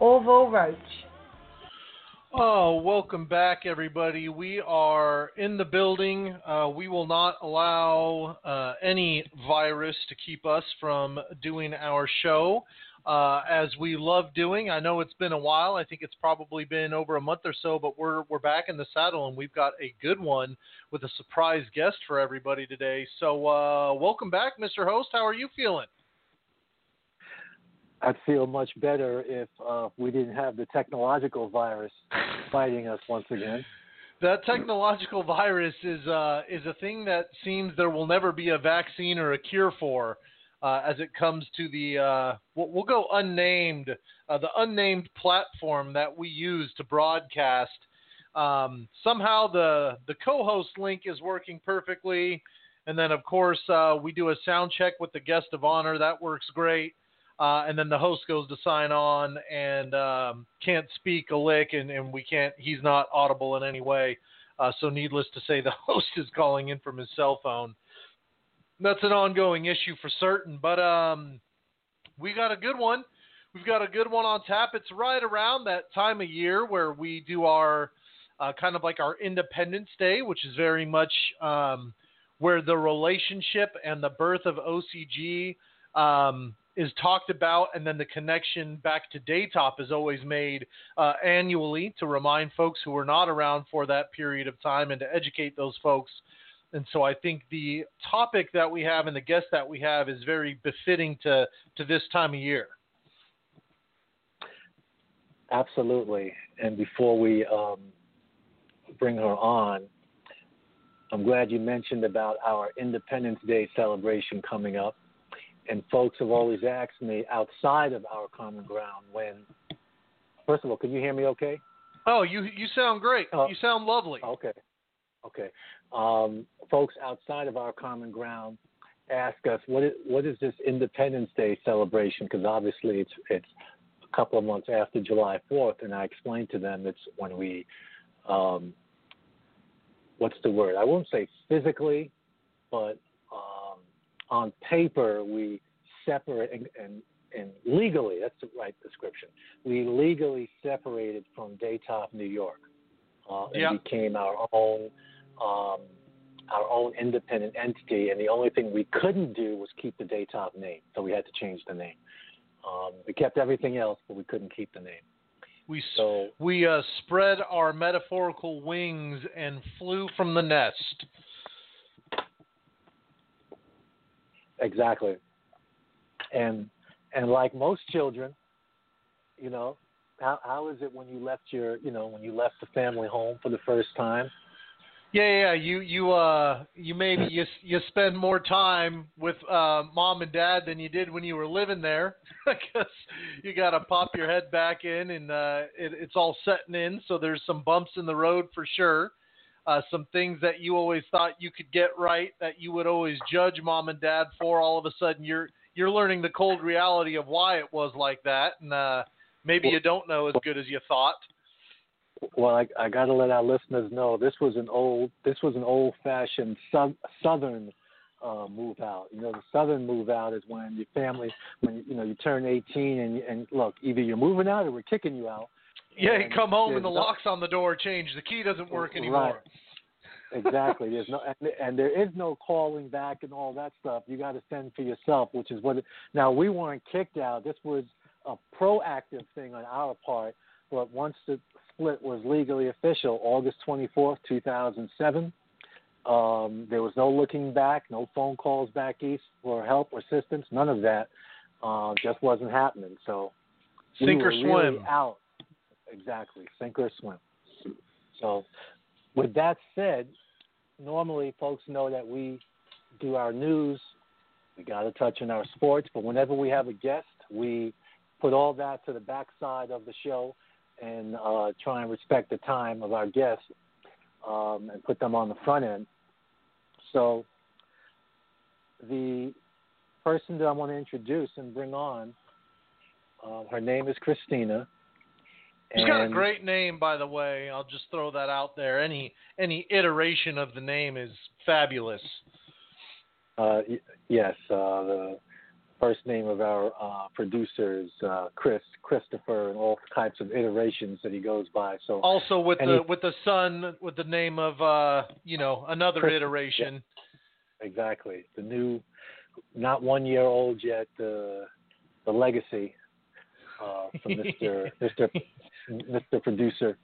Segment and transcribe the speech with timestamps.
[0.00, 0.76] Orville Roach.
[2.32, 4.28] Oh, welcome back, everybody.
[4.28, 6.36] We are in the building.
[6.46, 12.64] Uh, we will not allow uh, any virus to keep us from doing our show
[13.06, 14.70] uh, as we love doing.
[14.70, 15.74] I know it's been a while.
[15.74, 18.76] I think it's probably been over a month or so, but we're we're back in
[18.76, 20.56] the saddle and we've got a good one
[20.92, 23.06] with a surprise guest for everybody today.
[23.18, 24.86] So, uh, welcome back, Mr.
[24.86, 25.08] Host.
[25.12, 25.86] How are you feeling?
[28.02, 31.92] I'd feel much better if uh, we didn't have the technological virus
[32.52, 33.64] fighting us once again.
[34.20, 38.58] That technological virus is uh, is a thing that seems there will never be a
[38.58, 40.18] vaccine or a cure for,
[40.60, 43.94] uh, as it comes to the uh, we'll, we'll go unnamed
[44.28, 47.70] uh, the unnamed platform that we use to broadcast.
[48.34, 52.42] Um, somehow the the co-host link is working perfectly,
[52.88, 55.96] and then of course uh, we do a sound check with the guest of honor.
[55.96, 56.94] That works great.
[57.40, 61.70] Uh, and then the host goes to sign on and um, can't speak a lick,
[61.72, 62.52] and, and we can't.
[62.58, 64.18] He's not audible in any way.
[64.58, 67.74] Uh, so, needless to say, the host is calling in from his cell phone.
[68.80, 70.58] That's an ongoing issue for certain.
[70.60, 71.40] But um,
[72.18, 73.04] we got a good one.
[73.54, 74.70] We've got a good one on tap.
[74.74, 77.92] It's right around that time of year where we do our
[78.40, 81.94] uh, kind of like our Independence Day, which is very much um,
[82.38, 85.56] where the relationship and the birth of OCG
[85.94, 90.64] um, is talked about, and then the connection back to Daytop is always made
[90.96, 95.00] uh, annually to remind folks who were not around for that period of time and
[95.00, 96.12] to educate those folks.
[96.72, 100.08] And so I think the topic that we have and the guest that we have
[100.08, 102.68] is very befitting to, to this time of year.
[105.50, 106.32] Absolutely.
[106.62, 107.80] And before we um,
[109.00, 109.82] bring her on,
[111.10, 114.94] I'm glad you mentioned about our Independence Day celebration coming up.
[115.68, 119.34] And folks have always asked me outside of our common ground when,
[120.46, 121.58] first of all, can you hear me okay?
[122.06, 123.28] Oh, you you sound great.
[123.32, 123.48] Oh.
[123.48, 124.20] you sound lovely.
[124.24, 124.52] Okay.
[125.26, 125.48] Okay.
[125.92, 128.56] Um, folks outside of our common ground
[129.10, 132.26] ask us what is, what is this Independence Day celebration?
[132.30, 133.46] Because obviously it's it's
[134.10, 137.66] a couple of months after July 4th, and I explained to them it's when we,
[138.28, 138.72] um,
[140.18, 140.76] what's the word?
[140.76, 142.10] I won't say physically,
[142.70, 142.98] but
[144.30, 145.60] on paper we
[146.04, 147.02] separate and, and
[147.38, 149.28] and legally that's the right description.
[149.64, 152.60] We legally separated from Daytop, New York,
[153.30, 153.72] uh, and Yeah.
[153.72, 154.90] became our own
[155.40, 155.80] um,
[156.50, 158.08] our own independent entity.
[158.10, 161.24] And the only thing we couldn't do was keep the Daytop name, so we had
[161.26, 161.96] to change the name.
[162.66, 165.02] Um, we kept everything else, but we couldn't keep the name.
[165.68, 171.04] We So we uh, spread our metaphorical wings and flew from the nest.
[174.60, 175.16] Exactly.
[176.32, 176.68] And
[177.14, 178.34] and like most children,
[179.38, 179.76] you know,
[180.20, 183.08] how how is it when you left your you know when you left the family
[183.08, 184.30] home for the first time?
[185.12, 190.20] Yeah, yeah, you you uh you maybe you you spend more time with uh mom
[190.20, 192.16] and dad than you did when you were living there
[192.46, 192.90] because
[193.42, 197.00] you got to pop your head back in and uh it, it's all setting in
[197.08, 199.12] so there's some bumps in the road for sure.
[199.68, 203.18] Uh some things that you always thought you could get right that you would always
[203.30, 207.16] judge mom and dad for all of a sudden you're you're learning the cold reality
[207.16, 209.04] of why it was like that and uh
[209.44, 211.16] maybe you don't know as good as you thought.
[212.36, 215.54] Well, I, I got to let our listeners know this was an old this was
[215.56, 217.72] an old fashioned sou- southern
[218.24, 219.06] uh, move out.
[219.12, 222.44] You know, the southern move out is when your family when you know you turn
[222.46, 225.48] 18 and and look either you're moving out or we're kicking you out.
[225.98, 228.10] Yeah, come home and the no- locks on the door change.
[228.14, 229.40] The key doesn't work anymore.
[230.32, 230.44] Right.
[230.44, 230.90] exactly.
[230.90, 234.04] There's no and, and there is no calling back and all that stuff.
[234.06, 235.78] You got to send for yourself, which is what.
[235.78, 235.84] It,
[236.14, 237.44] now we weren't kicked out.
[237.44, 237.84] This was
[238.26, 240.34] a proactive thing on our part.
[240.70, 241.40] But once the
[241.72, 245.32] split was legally official, August 24th, 2007,
[246.06, 250.46] um, there was no looking back, no phone calls back east for help or assistance,
[250.50, 251.08] none of that.
[251.62, 252.96] Uh, just wasn't happening.
[253.04, 253.32] So
[254.00, 254.84] we Sink or were really swim.
[254.88, 255.16] out.
[255.92, 257.18] Exactly, sink or swim.
[258.20, 258.44] So,
[259.14, 260.06] with that said,
[260.82, 262.40] normally folks know that we
[263.00, 263.80] do our news.
[264.56, 267.72] We got to touch on our sports, but whenever we have a guest, we
[268.20, 270.34] put all that to the backside of the show
[270.82, 273.44] and uh, try and respect the time of our guests
[274.26, 275.86] um, and put them on the front end.
[276.92, 277.24] So,
[278.88, 279.32] the
[280.04, 282.14] person that I want to introduce and bring on,
[283.24, 284.66] uh, her name is Christina.
[285.76, 287.50] She's got a great name, by the way.
[287.50, 288.80] I'll just throw that out there.
[288.82, 291.10] Any any iteration of the name is
[291.44, 292.00] fabulous.
[293.36, 295.18] Uh, y- yes, uh, the
[295.78, 300.98] first name of our uh, producer is uh, Chris, Christopher, and all types of iterations
[301.04, 301.76] that he goes by.
[301.86, 305.66] So, Also with the he- with the son with the name of uh you know
[305.68, 306.82] another Chris- iteration.
[307.60, 308.80] exactly, the new,
[309.54, 311.44] not one year old yet, uh,
[312.06, 312.74] the legacy
[313.62, 314.70] uh, from Mr.
[314.80, 315.10] Mr.
[315.70, 316.22] Mr.
[316.22, 316.76] Producer,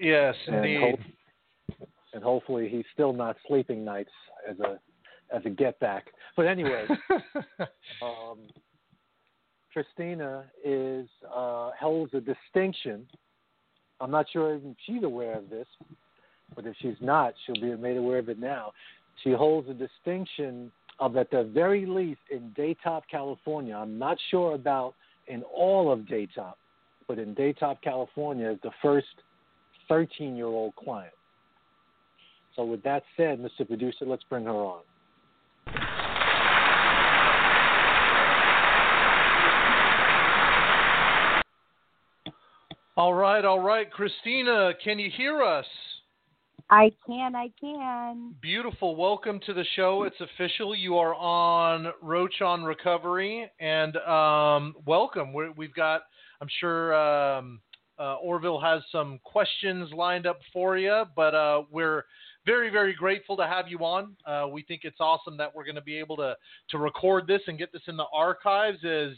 [0.00, 0.80] Yes, and, indeed.
[0.80, 4.10] hope, and hopefully he's still not sleeping nights
[4.48, 4.78] as a
[5.34, 6.06] as a get back.
[6.36, 6.86] But anyway.
[8.02, 8.38] um,
[9.72, 13.06] Christina is uh, holds a distinction.
[14.00, 15.66] I'm not sure if she's aware of this,
[16.54, 18.72] but if she's not, she'll be made aware of it now.
[19.22, 23.74] She holds a distinction of, at the very least, in Daytop, California.
[23.74, 24.94] I'm not sure about
[25.28, 26.54] in all of Daytop,
[27.08, 29.06] but in Daytop, California, is the first
[29.88, 31.12] 13 year old client.
[32.56, 33.66] So, with that said, Mr.
[33.66, 34.82] Producer, let's bring her on.
[42.96, 45.66] all right, all right, Christina, can you hear us?
[46.72, 48.34] I can, I can.
[48.40, 48.96] Beautiful.
[48.96, 50.04] Welcome to the show.
[50.04, 50.74] It's official.
[50.74, 55.34] You are on Roach on Recovery, and um, welcome.
[55.34, 56.04] We're, we've got,
[56.42, 57.60] I'm sure um,
[58.00, 62.04] uh, Orville has some questions lined up for you, but uh, we're
[62.44, 64.16] very, very grateful to have you on.
[64.26, 66.34] Uh, we think it's awesome that we're going to be able to
[66.70, 68.84] to record this and get this in the archives.
[68.84, 69.12] As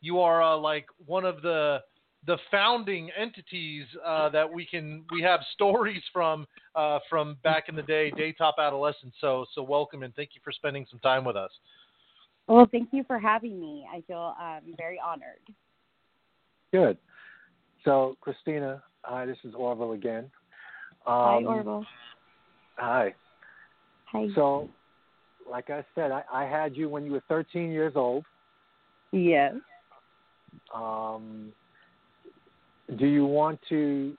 [0.00, 1.80] you are uh, like one of the
[2.26, 6.46] the founding entities uh, that we can we have stories from
[6.76, 9.14] uh, from back in the day, Daytop Adolescence.
[9.20, 11.50] So so welcome and thank you for spending some time with us.
[12.46, 13.88] Well, thank you for having me.
[13.92, 15.40] I feel um, very honored.
[16.72, 16.98] Good.
[17.84, 20.24] So, Christina, hi, this is Orville again.
[21.06, 21.86] Um, Hi, Orville.
[22.76, 23.14] Hi.
[24.12, 24.28] Hi.
[24.34, 24.68] So,
[25.50, 28.24] like I said, I, I had you when you were 13 years old.
[29.12, 29.54] yes.
[30.74, 31.52] Um,
[32.98, 34.16] do you want to?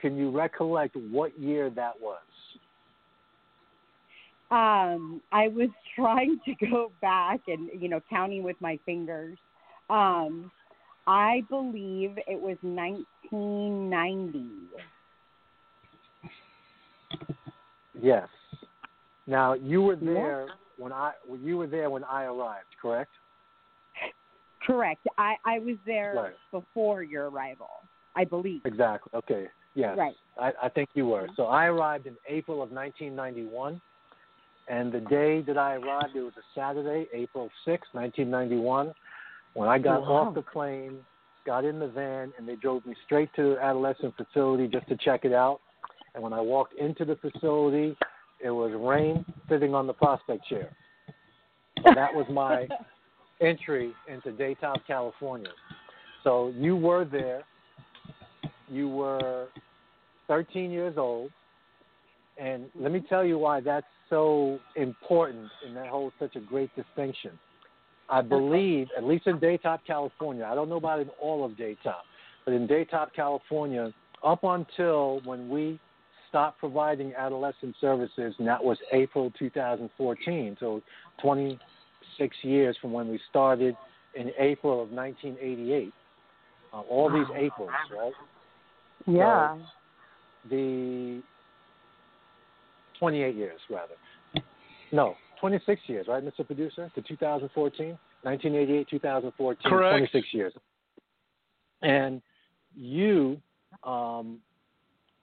[0.00, 2.18] Can you recollect what year that was?
[4.50, 9.38] Um, I was trying to go back and you know counting with my fingers.
[9.90, 10.50] Um,
[11.06, 14.46] I believe it was 1990.
[18.00, 18.28] Yes.
[19.26, 23.10] Now you were there when I you were there when I arrived, correct?
[24.66, 25.06] Correct.
[25.18, 26.34] I I was there Right.
[26.50, 27.70] before your arrival.
[28.14, 28.62] I believe.
[28.64, 29.10] Exactly.
[29.14, 29.48] Okay.
[29.74, 29.96] Yes.
[29.96, 30.14] Right.
[30.38, 31.28] I, I think you were.
[31.36, 33.80] So I arrived in April of 1991,
[34.68, 38.92] and the day that I arrived, it was a Saturday, April 6, 1991.
[39.54, 40.28] When I got Wow.
[40.28, 41.04] off the plane,
[41.44, 44.96] got in the van, and they drove me straight to the adolescent facility just to
[44.96, 45.60] check it out.
[46.14, 47.96] And when I walked into the facility,
[48.38, 50.68] it was rain sitting on the prospect chair.
[51.82, 52.68] So that was my
[53.40, 55.50] entry into Daytop, California.
[56.22, 57.44] So you were there.
[58.70, 59.48] You were
[60.28, 61.30] 13 years old.
[62.38, 66.70] And let me tell you why that's so important and that holds such a great
[66.74, 67.38] distinction.
[68.12, 72.02] I believe, at least in Daytop, California, I don't know about in all of Daytop,
[72.44, 73.90] but in Daytop, California,
[74.22, 75.80] up until when we
[76.28, 80.82] stopped providing adolescent services, and that was April 2014, so
[81.22, 83.74] 26 years from when we started
[84.14, 85.90] in April of 1988.
[86.74, 88.12] Uh, all these Aprils, right?
[89.06, 89.56] Yeah.
[90.50, 91.22] The
[92.98, 93.94] 28 years, rather.
[94.92, 96.46] No, 26 years, right, Mr.
[96.46, 96.88] Producer?
[96.94, 99.92] To 2014, 1988, 2014, Correct.
[100.12, 100.52] 26 years.
[101.82, 102.22] And
[102.76, 103.40] you
[103.82, 104.38] um,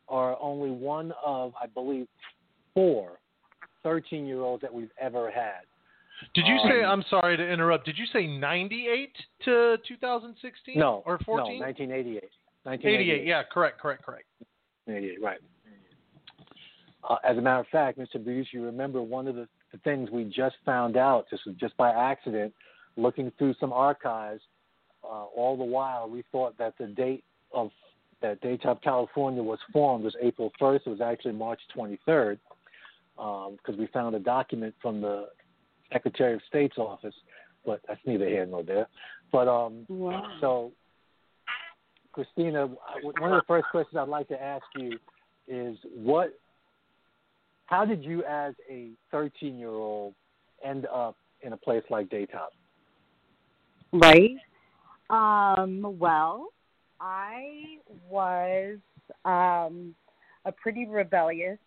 [0.09, 2.05] are only one of, I believe,
[2.73, 3.19] four
[3.83, 5.61] 13 year olds that we've ever had.
[6.33, 6.83] Did you say?
[6.83, 7.85] Um, I'm sorry to interrupt.
[7.85, 10.77] Did you say 98 to 2016?
[10.77, 11.59] No, or 14?
[11.59, 12.29] No, 1988.
[12.67, 13.25] 88.
[13.25, 14.25] Yeah, correct, correct, correct.
[14.85, 15.37] 88, right.
[17.09, 18.21] Uh, as a matter of fact, Mr.
[18.21, 21.89] Bruce, you remember one of the, the things we just found out, just just by
[21.91, 22.53] accident,
[22.97, 24.41] looking through some archives.
[25.03, 27.23] Uh, all the while, we thought that the date
[27.53, 27.71] of
[28.21, 30.81] that Daytop California was formed was April 1st.
[30.85, 32.37] It was actually March 23rd
[33.15, 35.27] because we found a document from the
[35.91, 37.15] Secretary of State's office.
[37.65, 38.87] But that's neither here nor there.
[39.31, 40.37] But um, Wow.
[40.41, 40.71] so,
[42.11, 42.67] Christina,
[43.01, 44.97] one of the first questions I'd like to ask you
[45.47, 46.37] is what,
[47.69, 50.15] how did you as a 13 year old
[50.65, 52.49] end up in a place like Daytop?
[53.93, 54.37] Right.
[55.11, 56.47] Um, well,
[56.99, 57.77] I
[58.09, 58.77] was
[59.23, 59.93] um,
[60.45, 61.59] a pretty rebellious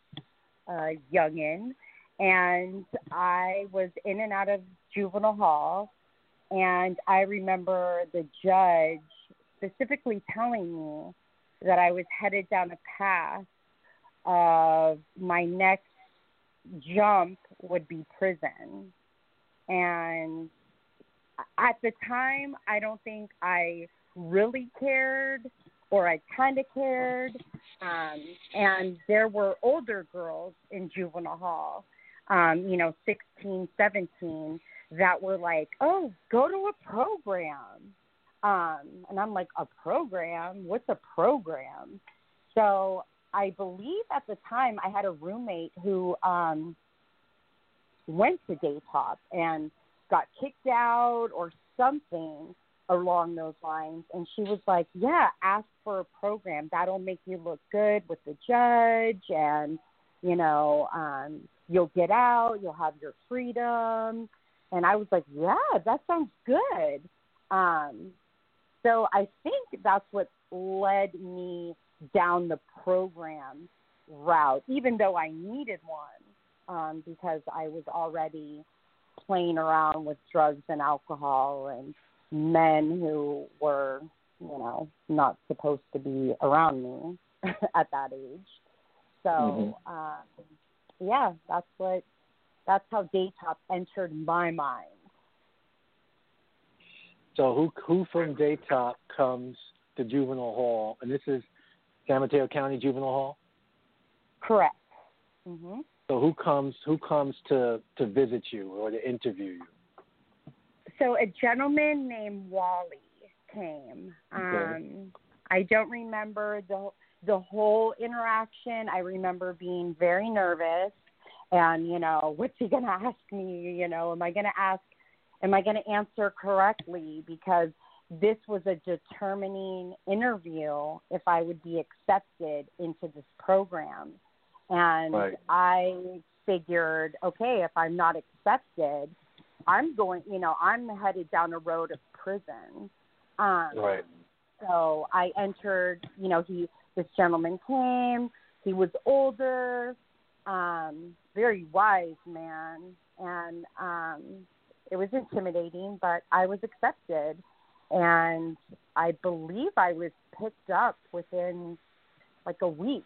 [0.67, 1.71] uh, youngin,
[2.19, 4.61] and I was in and out of
[4.93, 5.93] juvenile hall.
[6.51, 8.99] And I remember the judge
[9.57, 11.15] specifically telling me
[11.65, 13.45] that I was headed down a path
[14.25, 15.87] of my next
[16.95, 18.93] jump would be prison.
[19.69, 20.51] And
[21.59, 25.43] at the time, I don't think I really cared,
[25.91, 27.33] or I kind of cared.
[27.81, 28.21] Um,
[28.55, 31.85] and there were older girls in juvenile hall,
[32.29, 34.61] um, you know, 16, 17,
[34.93, 37.57] that were like, oh, go to a program.
[38.43, 40.65] Um, and I'm like, a program?
[40.67, 42.01] What's a program?
[42.55, 46.77] So I believe at the time I had a roommate who um,
[48.07, 49.71] went to Daytop and
[50.11, 52.55] got kicked out or something
[52.89, 54.05] along those lines.
[54.13, 56.69] And she was like, Yeah, ask for a program.
[56.71, 59.79] That'll make you look good with the judge and,
[60.23, 64.29] you know, um, you'll get out, you'll have your freedom.
[64.73, 67.03] And I was like, Yeah, that sounds good.
[67.51, 68.13] Um,
[68.83, 71.75] so I think that's what led me
[72.15, 73.69] down the program
[74.09, 78.65] route, even though I needed one, um, because I was already
[79.27, 81.95] playing around with drugs and alcohol and
[82.31, 84.01] men who were,
[84.41, 87.19] you know, not supposed to be around me
[87.75, 88.41] at that age.
[89.23, 90.45] So, um,
[91.01, 92.03] yeah, that's what
[92.67, 94.87] that's how Daytop entered my mind.
[97.37, 99.57] So who who from Daytop comes
[99.97, 100.99] to juvenile hall?
[101.03, 101.43] And this is
[102.07, 103.39] San Mateo County Juvenile Hall.
[104.41, 104.75] Correct.
[105.47, 109.67] hmm So who comes who comes to to visit you or to interview you?
[110.99, 112.99] So a gentleman named Wally
[113.53, 114.15] came.
[114.35, 114.77] Okay.
[114.77, 115.13] Um,
[115.51, 116.91] I don't remember the
[117.25, 118.89] the whole interaction.
[118.93, 120.93] I remember being very nervous,
[121.53, 123.77] and you know, what's he gonna ask me?
[123.79, 124.83] You know, am I gonna ask?
[125.43, 127.25] Am I gonna answer correctly?
[127.27, 127.71] Because
[128.21, 134.13] this was a determining interview if I would be accepted into this program.
[134.69, 135.39] And Right.
[135.49, 139.15] I figured, okay, if I'm not accepted,
[139.67, 142.91] I'm going, you know, I'm headed down a road of prison.
[143.39, 144.05] Um, Right.
[144.61, 148.31] so I entered, you know, he this gentleman came,
[148.65, 149.97] he was older,
[150.47, 154.47] um, very wise man, and um
[154.91, 157.43] it was intimidating, but I was accepted
[157.93, 158.57] and
[158.97, 161.79] I believe I was picked up within
[162.47, 163.05] like a week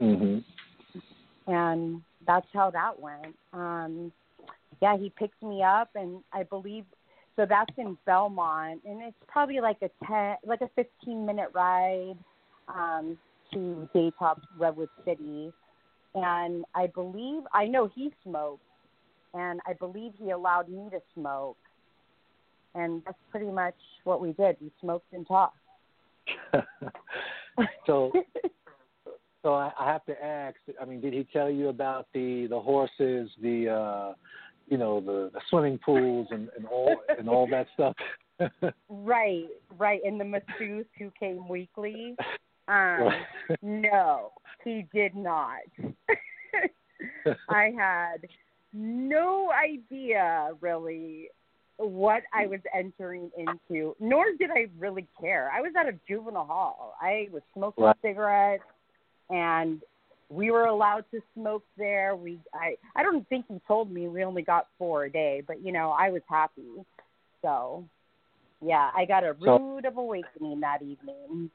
[0.00, 0.44] Mhm.
[1.46, 3.34] and that's how that went.
[3.52, 4.12] Um,
[4.80, 6.84] yeah, he picked me up, and I believe
[7.36, 7.46] so.
[7.46, 12.16] That's in Belmont, and it's probably like a ten, like a fifteen minute ride
[12.68, 13.18] um,
[13.52, 15.52] to Daytop Redwood City.
[16.14, 18.62] And I believe I know he smoked,
[19.34, 21.56] and I believe he allowed me to smoke,
[22.78, 24.56] and that's pretty much what we did.
[24.60, 25.56] We smoked and talked.
[27.86, 28.12] so
[29.42, 30.56] so I, I have to ask.
[30.80, 34.14] I mean, did he tell you about the the horses, the uh,
[34.68, 37.94] you know, the, the swimming pools, and, and all and all that stuff?
[38.88, 40.00] Right, right.
[40.04, 42.14] And the masseuse who came weekly.
[42.68, 43.08] Um,
[43.62, 44.30] no,
[44.62, 45.58] he did not.
[47.48, 48.28] I had
[48.72, 51.30] no idea really
[51.78, 55.50] what I was entering into, nor did I really care.
[55.54, 56.94] I was at a juvenile hall.
[57.00, 57.96] I was smoking Right.
[58.02, 58.64] cigarettes,
[59.30, 59.80] and
[60.28, 62.16] we were allowed to smoke there.
[62.16, 65.64] We, I, I don't think he told me we only got four a day, but
[65.64, 66.84] you know, I was happy.
[67.42, 67.84] So,
[68.60, 71.50] yeah, I got a So- rude of awakening that evening.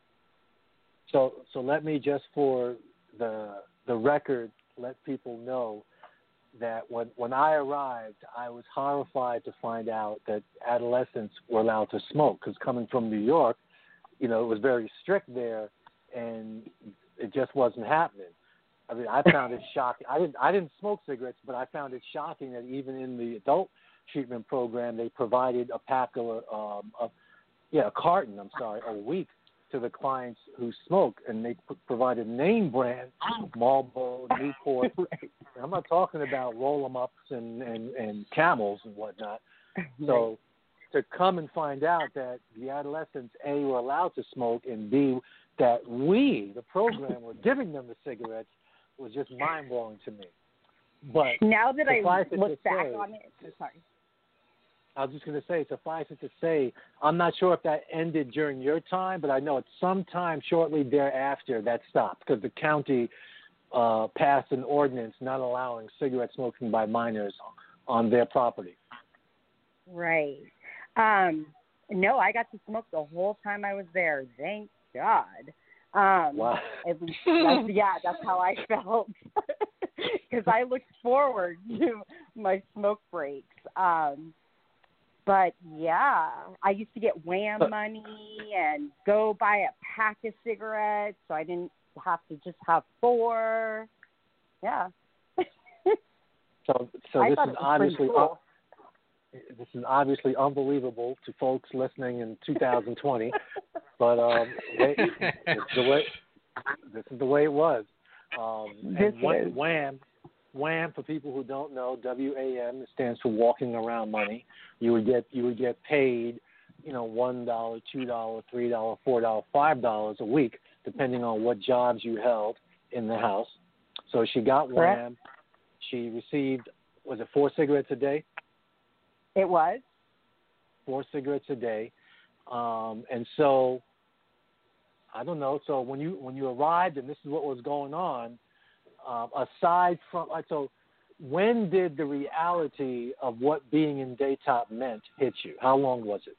[1.11, 2.75] So so let me just for
[3.19, 5.83] the the record let people know
[6.59, 11.89] that when when I arrived, I was horrified to find out that adolescents were allowed
[11.91, 13.57] to smoke because coming from New York,
[14.19, 15.69] you know, it was very strict there,
[16.15, 16.63] and
[17.17, 18.27] it just wasn't happening.
[18.89, 20.05] I mean, I found it shocking.
[20.09, 23.37] I didn't I didn't smoke cigarettes, but I found it shocking that even in the
[23.37, 23.69] adult
[24.11, 27.11] treatment program, they provided a pack of um, of
[27.71, 28.39] yeah a carton.
[28.39, 29.27] I'm sorry, a week
[29.73, 33.09] to the clients who smoke, and they p- provided name brand
[33.57, 34.93] Marlboro, Newport.
[35.61, 39.41] I'm not talking about roll 'em ups and, and and camels and whatnot.
[40.05, 40.37] So
[40.91, 45.17] to come and find out that the adolescents A were allowed to smoke and B
[45.57, 48.49] that we, the program, were giving them the cigarettes
[48.99, 50.25] was just mind blowing to me.
[51.11, 53.81] But now that I Suffice it to look back say- on it, sorry.
[54.95, 56.71] I was just going to say, suffice it to say,
[57.01, 60.39] I'm not sure if that ended during your time, but I know at some time
[60.47, 63.09] shortly thereafter that stopped because the county
[63.73, 67.33] uh, passed an ordinance not allowing cigarette smoking by minors
[67.87, 68.75] on their property.
[69.91, 70.37] Right.
[70.95, 71.47] Um,
[71.89, 74.25] no, I got to smoke the whole time I was there.
[74.37, 75.51] Thank God.
[75.93, 76.59] Um, Wow.
[76.87, 79.09] At least, that's, yeah, that's how I felt.
[80.29, 82.01] Because I looked forward to
[82.35, 83.45] my smoke breaks.
[83.77, 84.33] Um,
[85.25, 86.29] but yeah,
[86.63, 88.03] I used to get wham money
[88.55, 91.71] and go buy a pack of cigarettes, so I didn't
[92.03, 93.87] have to just have four.
[94.61, 94.87] Yeah.
[96.65, 98.39] So, so this is it was pretty obviously cool.
[99.57, 103.33] this is obviously unbelievable to folks listening in 2020,
[103.99, 106.03] but um, they, it's the way
[106.93, 107.83] this is the way it was.
[108.39, 109.53] Um, This and is.
[109.53, 109.99] wham,
[110.53, 114.45] wham for people who don't know, W A M stands for walking around money.
[114.79, 116.39] You would get you would get paid,
[116.83, 121.23] you know, one dollar, two dollar, three dollar, four dollar, five dollars a week, depending
[121.23, 122.57] on what jobs you held
[122.91, 123.47] in the house.
[124.11, 124.99] So she got Correct.
[124.99, 125.17] wham.
[125.89, 126.69] She received
[127.03, 128.23] was it four cigarettes a day?
[129.35, 129.79] It was.
[130.85, 131.91] four cigarettes a day,
[132.51, 133.81] um, and so
[135.15, 135.61] I don't know.
[135.65, 138.37] So when you when you arrived and this is what was going on,
[139.07, 140.69] um, aside from like, so,
[141.19, 145.55] when did the reality of what being in daytop meant hit you?
[145.59, 146.35] How long was it?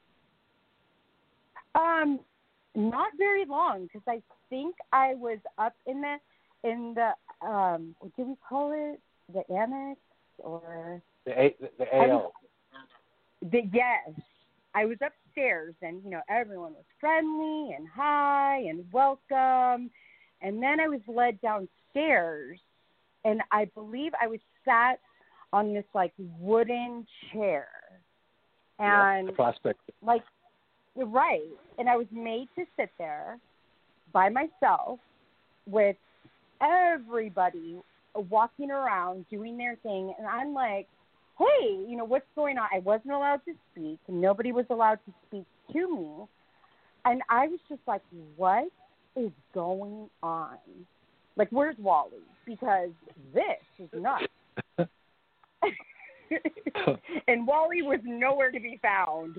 [1.75, 2.19] Um,
[2.75, 6.17] not very long because I think I was up in the
[6.63, 7.11] in the
[7.45, 8.99] um what do we call it
[9.33, 9.99] the annex
[10.39, 12.31] or The A, the, AO.
[13.41, 14.09] the yes
[14.73, 19.89] I was upstairs and you know everyone was friendly and hi and welcome
[20.41, 22.59] and then I was led downstairs
[23.23, 24.99] and I believe I was sat
[25.51, 27.67] on this like wooden chair.
[28.77, 29.79] And the prospect.
[30.01, 30.23] like
[30.95, 31.41] right.
[31.77, 33.37] And i was made to sit there
[34.13, 34.99] by myself
[35.65, 35.95] with
[36.61, 37.79] everybody
[38.13, 40.13] walking around doing their thing.
[40.17, 40.87] And i'm like
[41.37, 42.67] hey you know what's going on?
[42.73, 43.99] I wasn't allowed to speak.
[44.07, 46.25] Nobody was allowed to speak to me.
[47.05, 48.01] And i was just like
[48.35, 48.65] what
[49.15, 50.57] is going on
[51.35, 52.89] like where's wally because
[53.33, 53.43] this
[53.79, 54.25] is nuts
[57.27, 59.37] and wally was nowhere to be found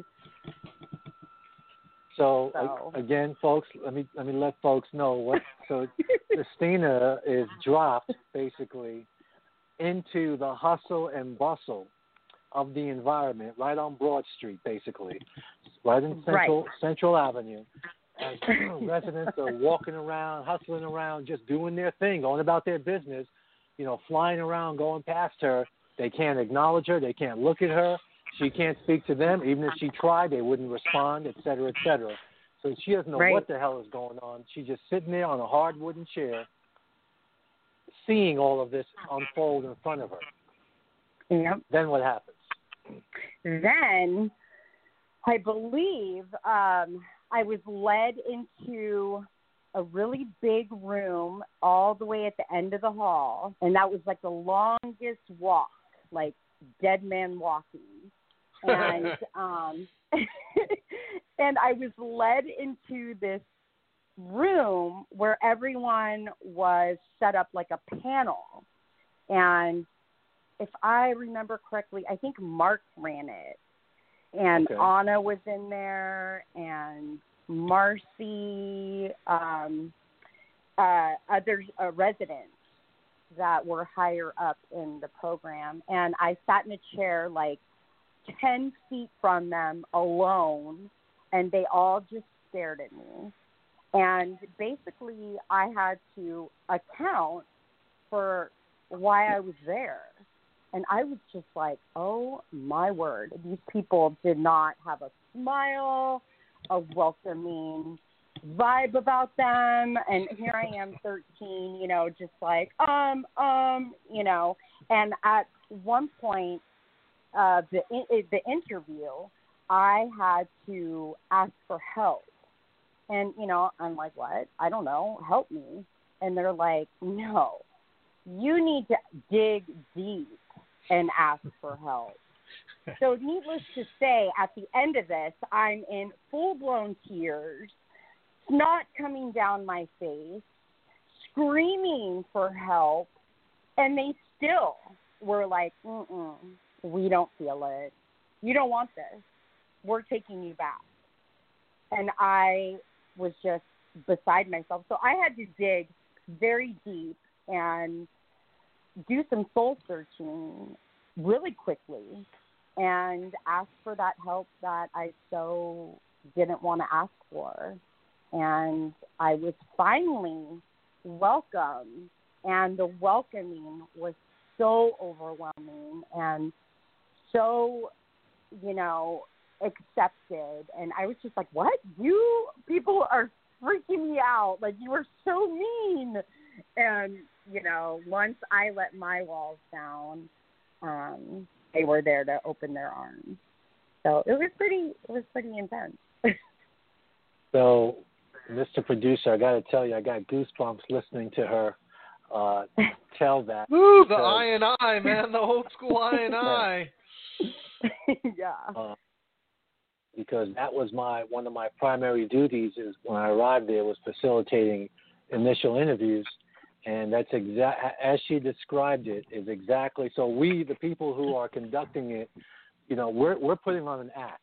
[2.17, 2.93] So, So.
[2.95, 5.43] again, folks, let me let me let folks know what.
[5.69, 5.87] So
[6.33, 9.07] Christina is dropped basically
[9.79, 11.89] into the hustle and bustle
[12.53, 15.19] of the environment, right on Broad Street, basically,
[15.85, 17.65] right in Central Central Avenue.
[18.19, 18.39] As
[18.83, 23.27] residents are walking around, hustling around, just doing their thing, going about their business,
[23.79, 25.67] you know, flying around, going past her.
[25.99, 27.01] They can't acknowledge her.
[27.01, 27.97] They can't look at her.
[28.39, 29.43] She can't speak to them.
[29.45, 32.15] Even if she tried, they wouldn't respond, et cetera, et cetera.
[32.63, 33.33] So she doesn't know Right.
[33.33, 34.45] what the hell is going on.
[34.53, 36.47] She's just sitting there on a hard wooden chair,
[38.07, 40.21] seeing all of this unfold in front of her.
[41.31, 41.61] Yep.
[41.71, 42.37] Then what happens?
[43.45, 44.31] Then
[45.27, 47.03] I believe um,
[47.33, 49.25] I was led into
[49.75, 53.91] a really big room all the way at the end of the hall, and that
[53.91, 55.71] was like the longest walk,
[56.11, 56.35] like
[56.81, 58.11] dead man walking.
[58.63, 59.89] And um,
[61.39, 63.43] and I was led into this
[64.17, 68.65] room where everyone was set up like a panel,
[69.29, 69.85] and
[70.59, 73.59] if I remember correctly, I think Mark ran it.
[74.33, 74.75] And Okay.
[74.81, 79.93] Anna was in there, and Marcy, um,
[80.79, 82.53] uh, other uh, residents
[83.37, 87.59] that were higher up in the program, and I sat in a chair like
[88.41, 90.91] ten feet from them alone,
[91.33, 93.33] and they all just stared at me.
[93.95, 97.45] And basically, I had to account
[98.11, 98.51] for
[98.89, 100.03] why I was there.
[100.77, 106.21] And I was just like, oh my word, these people did not have a smile,
[106.69, 107.99] a welcoming
[108.59, 109.97] vibe about them.
[110.11, 114.59] And here I am, 13, you know, just like, um, um, you know.
[114.91, 115.45] And at
[115.83, 116.61] one point,
[117.33, 117.81] uh, the
[118.31, 119.09] the interview,
[119.71, 122.25] I had to ask for help,
[123.09, 124.47] and you know, I'm like, what?
[124.61, 125.87] I don't know, help me.
[126.21, 127.63] And they're like, no,
[128.27, 128.97] you need to
[129.31, 129.65] dig
[129.97, 130.29] deep
[130.91, 132.15] and ask for help.
[133.01, 137.69] So, needless to say, at the end of this, I'm in full blown tears,
[138.49, 140.43] snot coming down my face,
[141.31, 143.09] screaming for help,
[143.77, 144.77] and they still
[145.21, 146.37] were like, Mm-mm,
[146.83, 147.93] we don't feel it.
[148.41, 149.21] You don't want this.
[149.85, 150.81] We're taking you back.
[151.91, 152.77] And I
[153.17, 153.65] was just
[154.07, 154.85] beside myself.
[154.89, 155.89] So I had to dig
[156.41, 157.17] very deep
[157.49, 158.07] and
[159.09, 160.77] do some soul searching
[161.17, 162.27] really quickly
[162.77, 165.99] and ask for that help that I so
[166.37, 167.75] didn't want to ask for.
[168.33, 170.61] And I was finally
[171.05, 172.11] welcomed,
[172.45, 174.15] and the welcoming was
[174.59, 176.53] so overwhelming and
[177.33, 177.91] so,
[178.63, 179.23] you know,
[179.63, 180.67] accepted.
[180.79, 181.79] And I was just like, what?
[181.99, 183.31] You people are
[183.63, 184.59] freaking me out.
[184.61, 186.17] Like, you are so mean.
[186.77, 187.19] And,
[187.51, 190.29] you know, once I let my walls down,
[190.83, 193.37] um, they were there to open their arms.
[194.03, 195.97] So it was pretty, it was pretty intense.
[197.53, 197.99] So,
[198.51, 198.85] Mr.
[198.85, 201.77] Producer, I got to tell you, I got goosebumps listening to her
[202.35, 202.65] uh,
[203.19, 203.71] tell that.
[203.71, 206.91] Woo, the I and I, man, the old school I and I.
[208.37, 208.53] yeah.
[208.75, 208.95] uh,
[210.17, 213.97] because that was my one of my primary duties is when I arrived there was
[214.05, 214.89] facilitating
[215.31, 216.27] initial interviews,
[216.87, 220.27] and that's exact as she described it is exactly so.
[220.29, 222.31] We, the people who are conducting it,
[222.89, 224.41] you know, we're we're putting on an act.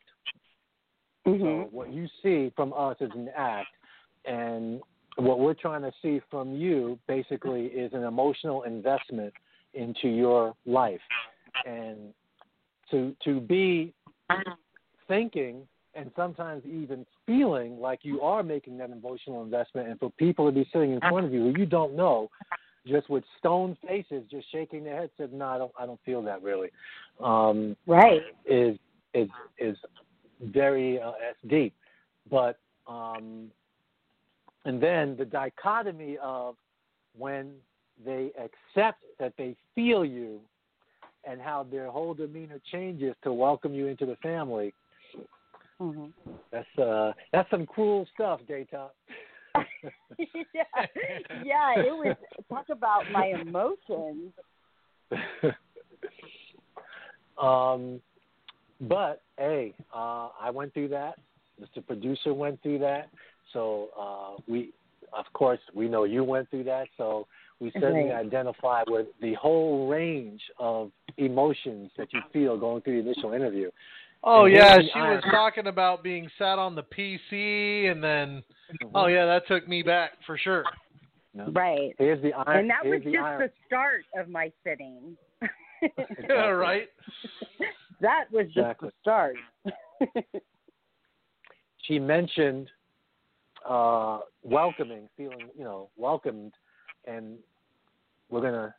[1.26, 3.70] hmm So what you see from us is an act,
[4.26, 4.82] and
[5.16, 9.34] what we're trying to see from you basically is an emotional investment
[9.74, 11.02] into your life,
[11.66, 12.14] and
[12.92, 13.94] to to be
[15.08, 20.46] thinking and sometimes even feeling like you are making that emotional investment, and for people
[20.46, 22.30] to be sitting in front of you who you don't know,
[22.88, 26.22] just with stone faces, just shaking their heads, said, "No, I don't, I don't feel
[26.24, 26.70] that really,"
[27.20, 28.24] um, Right.
[28.46, 28.78] is
[29.14, 29.78] is is
[30.42, 31.12] very uh,
[31.48, 31.74] deep,
[32.30, 33.52] but um,
[34.66, 36.56] and then the dichotomy of
[37.18, 37.54] when
[38.04, 40.42] they accept that they feel you
[41.26, 44.74] and how their whole demeanor changes to welcome you into the family.
[45.84, 46.06] Hmm
[46.52, 48.92] That's uh that's some cruel stuff, Daytop.
[50.18, 50.86] yeah,
[51.44, 51.76] yeah.
[51.78, 52.16] It was
[52.50, 54.32] talk about my emotions.
[57.42, 58.02] um,
[58.82, 61.16] but hey, uh, I went through that.
[61.62, 61.86] Mr.
[61.86, 63.10] Producer went through that.
[63.52, 64.72] So uh, we,
[65.18, 66.88] of course, we know you went through that.
[66.98, 67.28] So
[67.60, 68.26] we certainly Right.
[68.26, 73.70] identify with the whole range of emotions that you feel going through the initial interview.
[74.24, 78.44] Oh And yeah, she I- was talking about being sat on the PC, and then
[78.96, 80.64] oh yeah, that took me back for sure.
[81.36, 81.48] No.
[81.52, 81.96] Right.
[81.98, 82.60] Here's the iron.
[82.60, 83.42] And that was the just iron.
[83.42, 85.18] the start of my sitting.
[86.30, 86.90] Yeah, right.
[88.02, 88.90] that was just Exactly.
[88.90, 89.36] the start.
[91.88, 92.70] she mentioned
[93.68, 96.54] uh, welcoming, feeling, you know, welcomed,
[97.08, 97.38] and
[98.30, 98.74] we're going to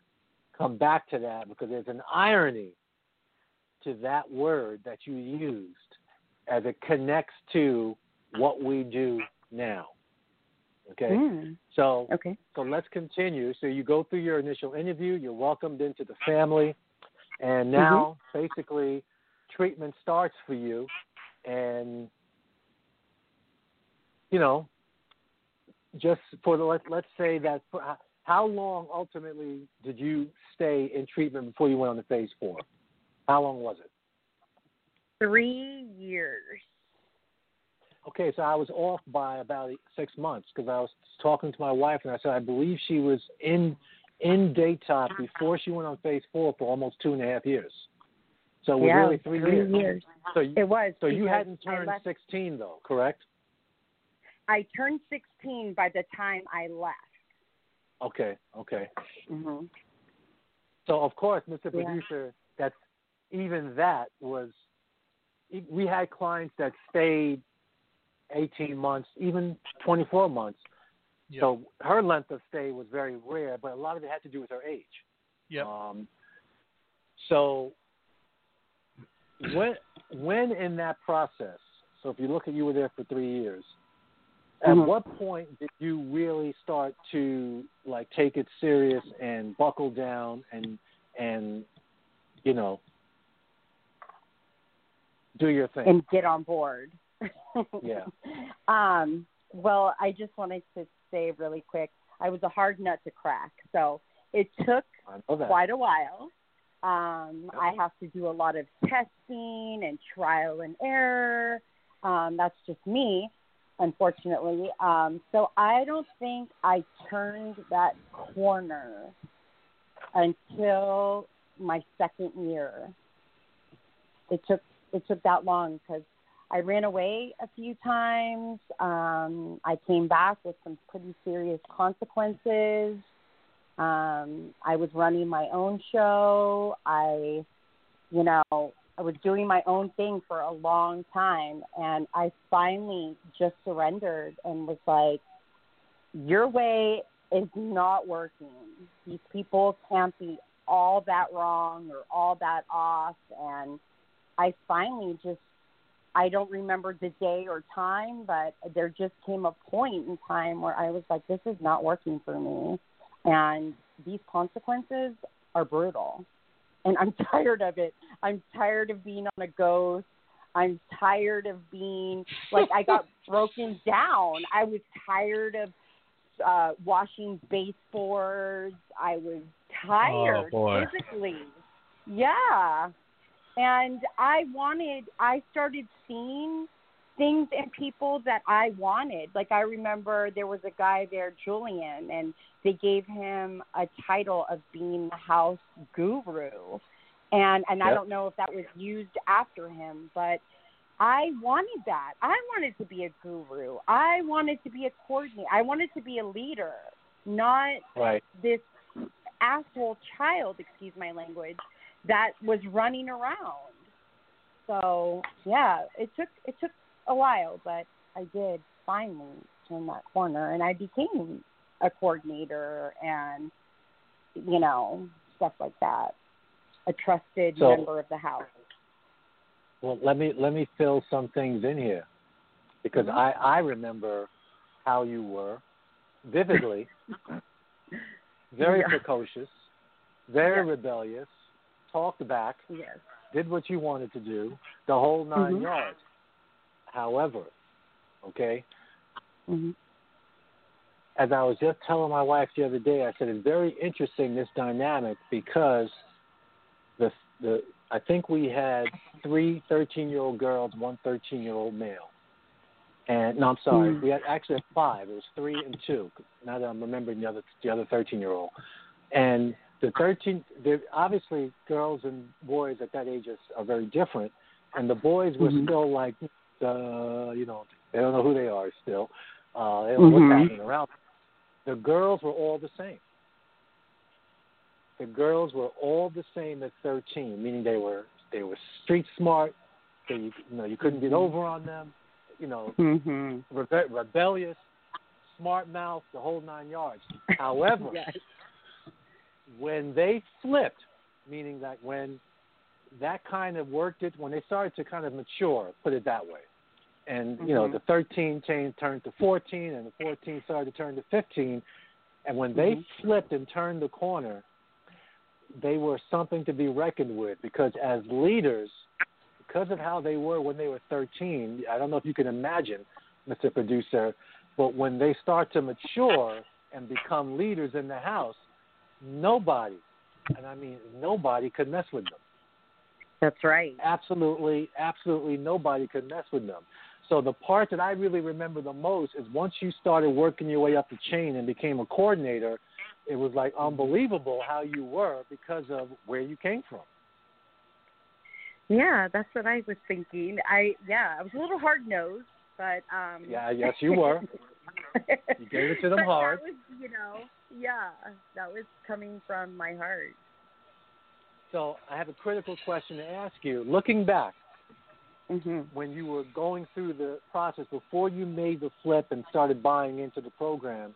[0.56, 2.70] come back to that because there's an irony
[3.84, 5.76] to that word that you used
[6.48, 7.96] as it connects to
[8.36, 9.86] what we do now.
[10.92, 12.36] Okay, Mm, so okay.
[12.54, 13.54] so let's continue.
[13.60, 16.74] So you go through your initial interview, you're welcomed into the family,
[17.40, 19.02] and now basically
[19.54, 20.86] treatment starts for you,
[21.46, 22.08] and
[24.30, 24.68] you know,
[25.96, 31.06] just for the let let's say that for, how long ultimately did you stay in
[31.06, 32.58] treatment before you went on to phase four?
[33.28, 33.90] How long was it?
[35.18, 36.60] Three years.
[38.06, 40.90] Okay, so I was off by about six months because I was
[41.22, 43.76] talking to my wife and I said I believe she was in
[44.20, 47.72] in daytop before she went on phase four for almost two and a half years.
[48.64, 50.02] So it was yeah, really three, three years.
[50.32, 50.94] So you, It was.
[51.00, 53.22] so you hadn't turned 16 though, correct?
[54.48, 56.94] I turned 16 by the time I left.
[58.02, 58.88] Okay, okay.
[59.28, 59.64] hmm
[60.86, 61.64] So of course, Mr.
[61.64, 61.70] Yeah.
[61.70, 62.74] Producer, that's
[63.30, 64.50] even that was.
[65.70, 67.40] We had clients that stayed
[68.34, 70.58] 18 months, even 24 months.
[71.30, 71.40] Yep.
[71.40, 74.28] So her length of stay was very rare, but a lot of it had to
[74.28, 74.84] do with her age.
[75.48, 75.66] Yep.
[75.66, 76.08] Um,
[77.28, 77.72] so
[79.52, 79.74] when
[80.10, 81.58] when in that process,
[82.02, 83.64] so if you look at you were there for three years,
[84.62, 84.86] at Mhm.
[84.86, 90.78] what point did you really start to like take it serious and buckle down and
[91.18, 91.64] and
[92.44, 92.80] you know
[95.38, 95.86] do your thing?
[95.86, 96.90] and get on board.
[97.82, 98.04] Yeah.
[98.68, 103.10] Um, well, I just wanted to say really quick, I was a hard nut to
[103.10, 103.52] crack.
[103.72, 104.00] So
[104.32, 105.48] it took I know that.
[105.48, 106.30] quite a while.
[106.82, 107.50] Um.
[107.58, 111.60] I have to do a lot of testing and trial and error.
[112.02, 113.28] Um, that's just me,
[113.78, 114.68] unfortunately.
[114.80, 117.92] Um, so I don't think I turned that
[118.34, 119.04] corner
[120.14, 122.88] until my second year.
[124.30, 124.60] It took
[124.94, 126.02] it took that long because
[126.50, 128.60] I ran away a few times.
[128.78, 132.96] Um, I came back with some pretty serious consequences.
[133.76, 136.76] Um, I was running my own show.
[136.86, 137.44] I,
[138.10, 143.16] you know, I was doing my own thing for a long time, and I finally
[143.36, 145.20] just surrendered and was like,
[146.12, 147.02] "Your way
[147.32, 148.86] is not working.
[149.04, 153.80] These people can't be all that wrong or all that off." And
[154.38, 155.38] I finally just
[156.14, 160.60] I don't remember the day or time, but there just came a point in time
[160.60, 162.78] where I was like, this is not working for me.
[163.24, 163.74] And
[164.06, 165.14] these consequences
[165.54, 166.24] are brutal.
[166.84, 167.94] And I'm tired of it.
[168.22, 170.06] I'm tired of being on a ghost.
[170.54, 174.36] I'm tired of being like I got broken down.
[174.54, 175.70] I was tired of
[176.44, 178.76] uh washing baseboards.
[179.00, 179.42] I was
[179.84, 180.84] tired boy.
[180.92, 181.38] physically.
[182.06, 182.90] Yeah.
[183.56, 186.66] And I wanted I started seeing
[187.16, 189.30] things in people that I wanted.
[189.34, 194.46] Like I remember there was a guy there, Julian, and they gave him a title
[194.50, 195.58] of being the house
[195.94, 196.78] guru.
[197.32, 200.38] And and I don't know if that was used after him, but
[201.00, 202.12] I wanted that.
[202.22, 203.78] I wanted to be a guru.
[203.88, 205.48] I wanted to be a coordinator.
[205.52, 206.74] I wanted to be a leader,
[207.26, 208.22] not Right.
[208.42, 208.60] this
[209.40, 211.58] asshole child, excuse my language,
[212.08, 213.72] that was running around.
[214.66, 216.70] So yeah, it took it took
[217.08, 217.84] a while, but
[218.16, 219.36] I did finally
[219.68, 221.42] turn that corner, and I became
[221.80, 223.50] a coordinator and
[224.34, 226.14] you know stuff like that,
[226.86, 228.44] a trusted So- member of the house.
[229.82, 232.06] Well, let me let me fill some things in here
[232.82, 233.14] because Mhm.
[233.14, 234.28] I I remember
[234.86, 235.60] how you were
[236.24, 236.88] vividly,
[238.52, 238.88] very Yeah.
[238.88, 239.48] precocious,
[240.28, 240.70] very Yeah.
[240.70, 241.28] rebellious,
[241.94, 242.98] talked back, Yes.
[243.32, 245.62] did what you wanted to do, the whole 9 Mhm.
[245.62, 245.98] yards.
[246.86, 247.44] However,
[248.22, 248.64] okay,
[249.46, 249.70] hmm
[251.16, 254.34] as I was just telling my wife the other day, I said it's very interesting
[254.34, 255.88] this dynamic because
[256.98, 258.90] the the I think we had
[259.22, 262.10] three 13 year old girls, one 13 year old male.
[263.06, 264.00] And no, I'm sorry, Hmm.
[264.00, 265.08] we had actually had five.
[265.08, 266.10] It was three and two.
[266.44, 268.50] Now that I'm remembering the other the other 13 year old,
[269.12, 269.54] and
[269.84, 274.32] the 13, they're obviously girls and boys at that age are, are very different,
[274.74, 275.64] and the boys were Mhm.
[275.64, 276.14] still like,
[276.62, 279.10] uh, you know, they don't know who they are still.
[279.54, 280.28] Uh, they don't know Mhm.
[280.28, 280.88] what's happening around.
[280.88, 280.96] them.
[281.76, 283.00] The girls were all the same.
[284.98, 289.54] The girls were all the same at 13, meaning they were they were street smart.
[290.08, 291.94] They, you know, you couldn't get over on them.
[292.38, 294.56] You know, hmm rebe- rebellious,
[295.36, 297.02] smart mouth, the whole nine yards.
[297.38, 298.16] However, Yes.
[299.58, 300.80] When they flipped,
[301.28, 302.20] meaning that when
[303.00, 306.24] that kind of worked it, when they started to kind of mature, put it that
[306.24, 306.40] way,
[307.06, 307.72] and you know Mhm.
[307.72, 311.62] the 13 changed, turned to 14, and the 14 started to turn to 15,
[312.24, 312.86] and when they Mhm.
[313.00, 314.42] flipped and turned the corner,
[315.60, 318.70] they were something to be reckoned with because as leaders,
[319.38, 322.26] because of how they were when they were 13, I don't know if you can
[322.26, 322.84] imagine,
[323.28, 323.52] Mr.
[323.52, 324.14] Producer,
[324.56, 328.36] but when they start to mature and become leaders in the house,
[329.04, 329.76] nobody,
[330.36, 332.20] and I mean nobody, could mess with them.
[333.20, 333.74] That's right.
[333.82, 336.62] Absolutely, absolutely nobody could mess with them.
[337.08, 340.60] So the part that I really remember the most is once you started working your
[340.60, 342.58] way up the chain and became a coordinator,
[343.06, 346.80] it was like unbelievable how you were because of where you came from.
[348.68, 350.38] Yeah, that's what I was thinking.
[350.48, 352.24] I yeah, I was a little hard nosed,
[352.56, 354.20] but um Yeah, yes, you were.
[355.38, 356.38] You gave it to them but hard.
[356.38, 357.24] That was, you know,
[357.56, 357.90] yeah,
[358.36, 360.12] that was coming from my heart.
[361.52, 363.64] So I have a critical question to ask you.
[363.64, 364.34] Looking back,
[365.30, 365.66] Mhm.
[365.72, 369.98] when you were going through the process before you made the flip and started buying
[369.98, 370.94] into the program,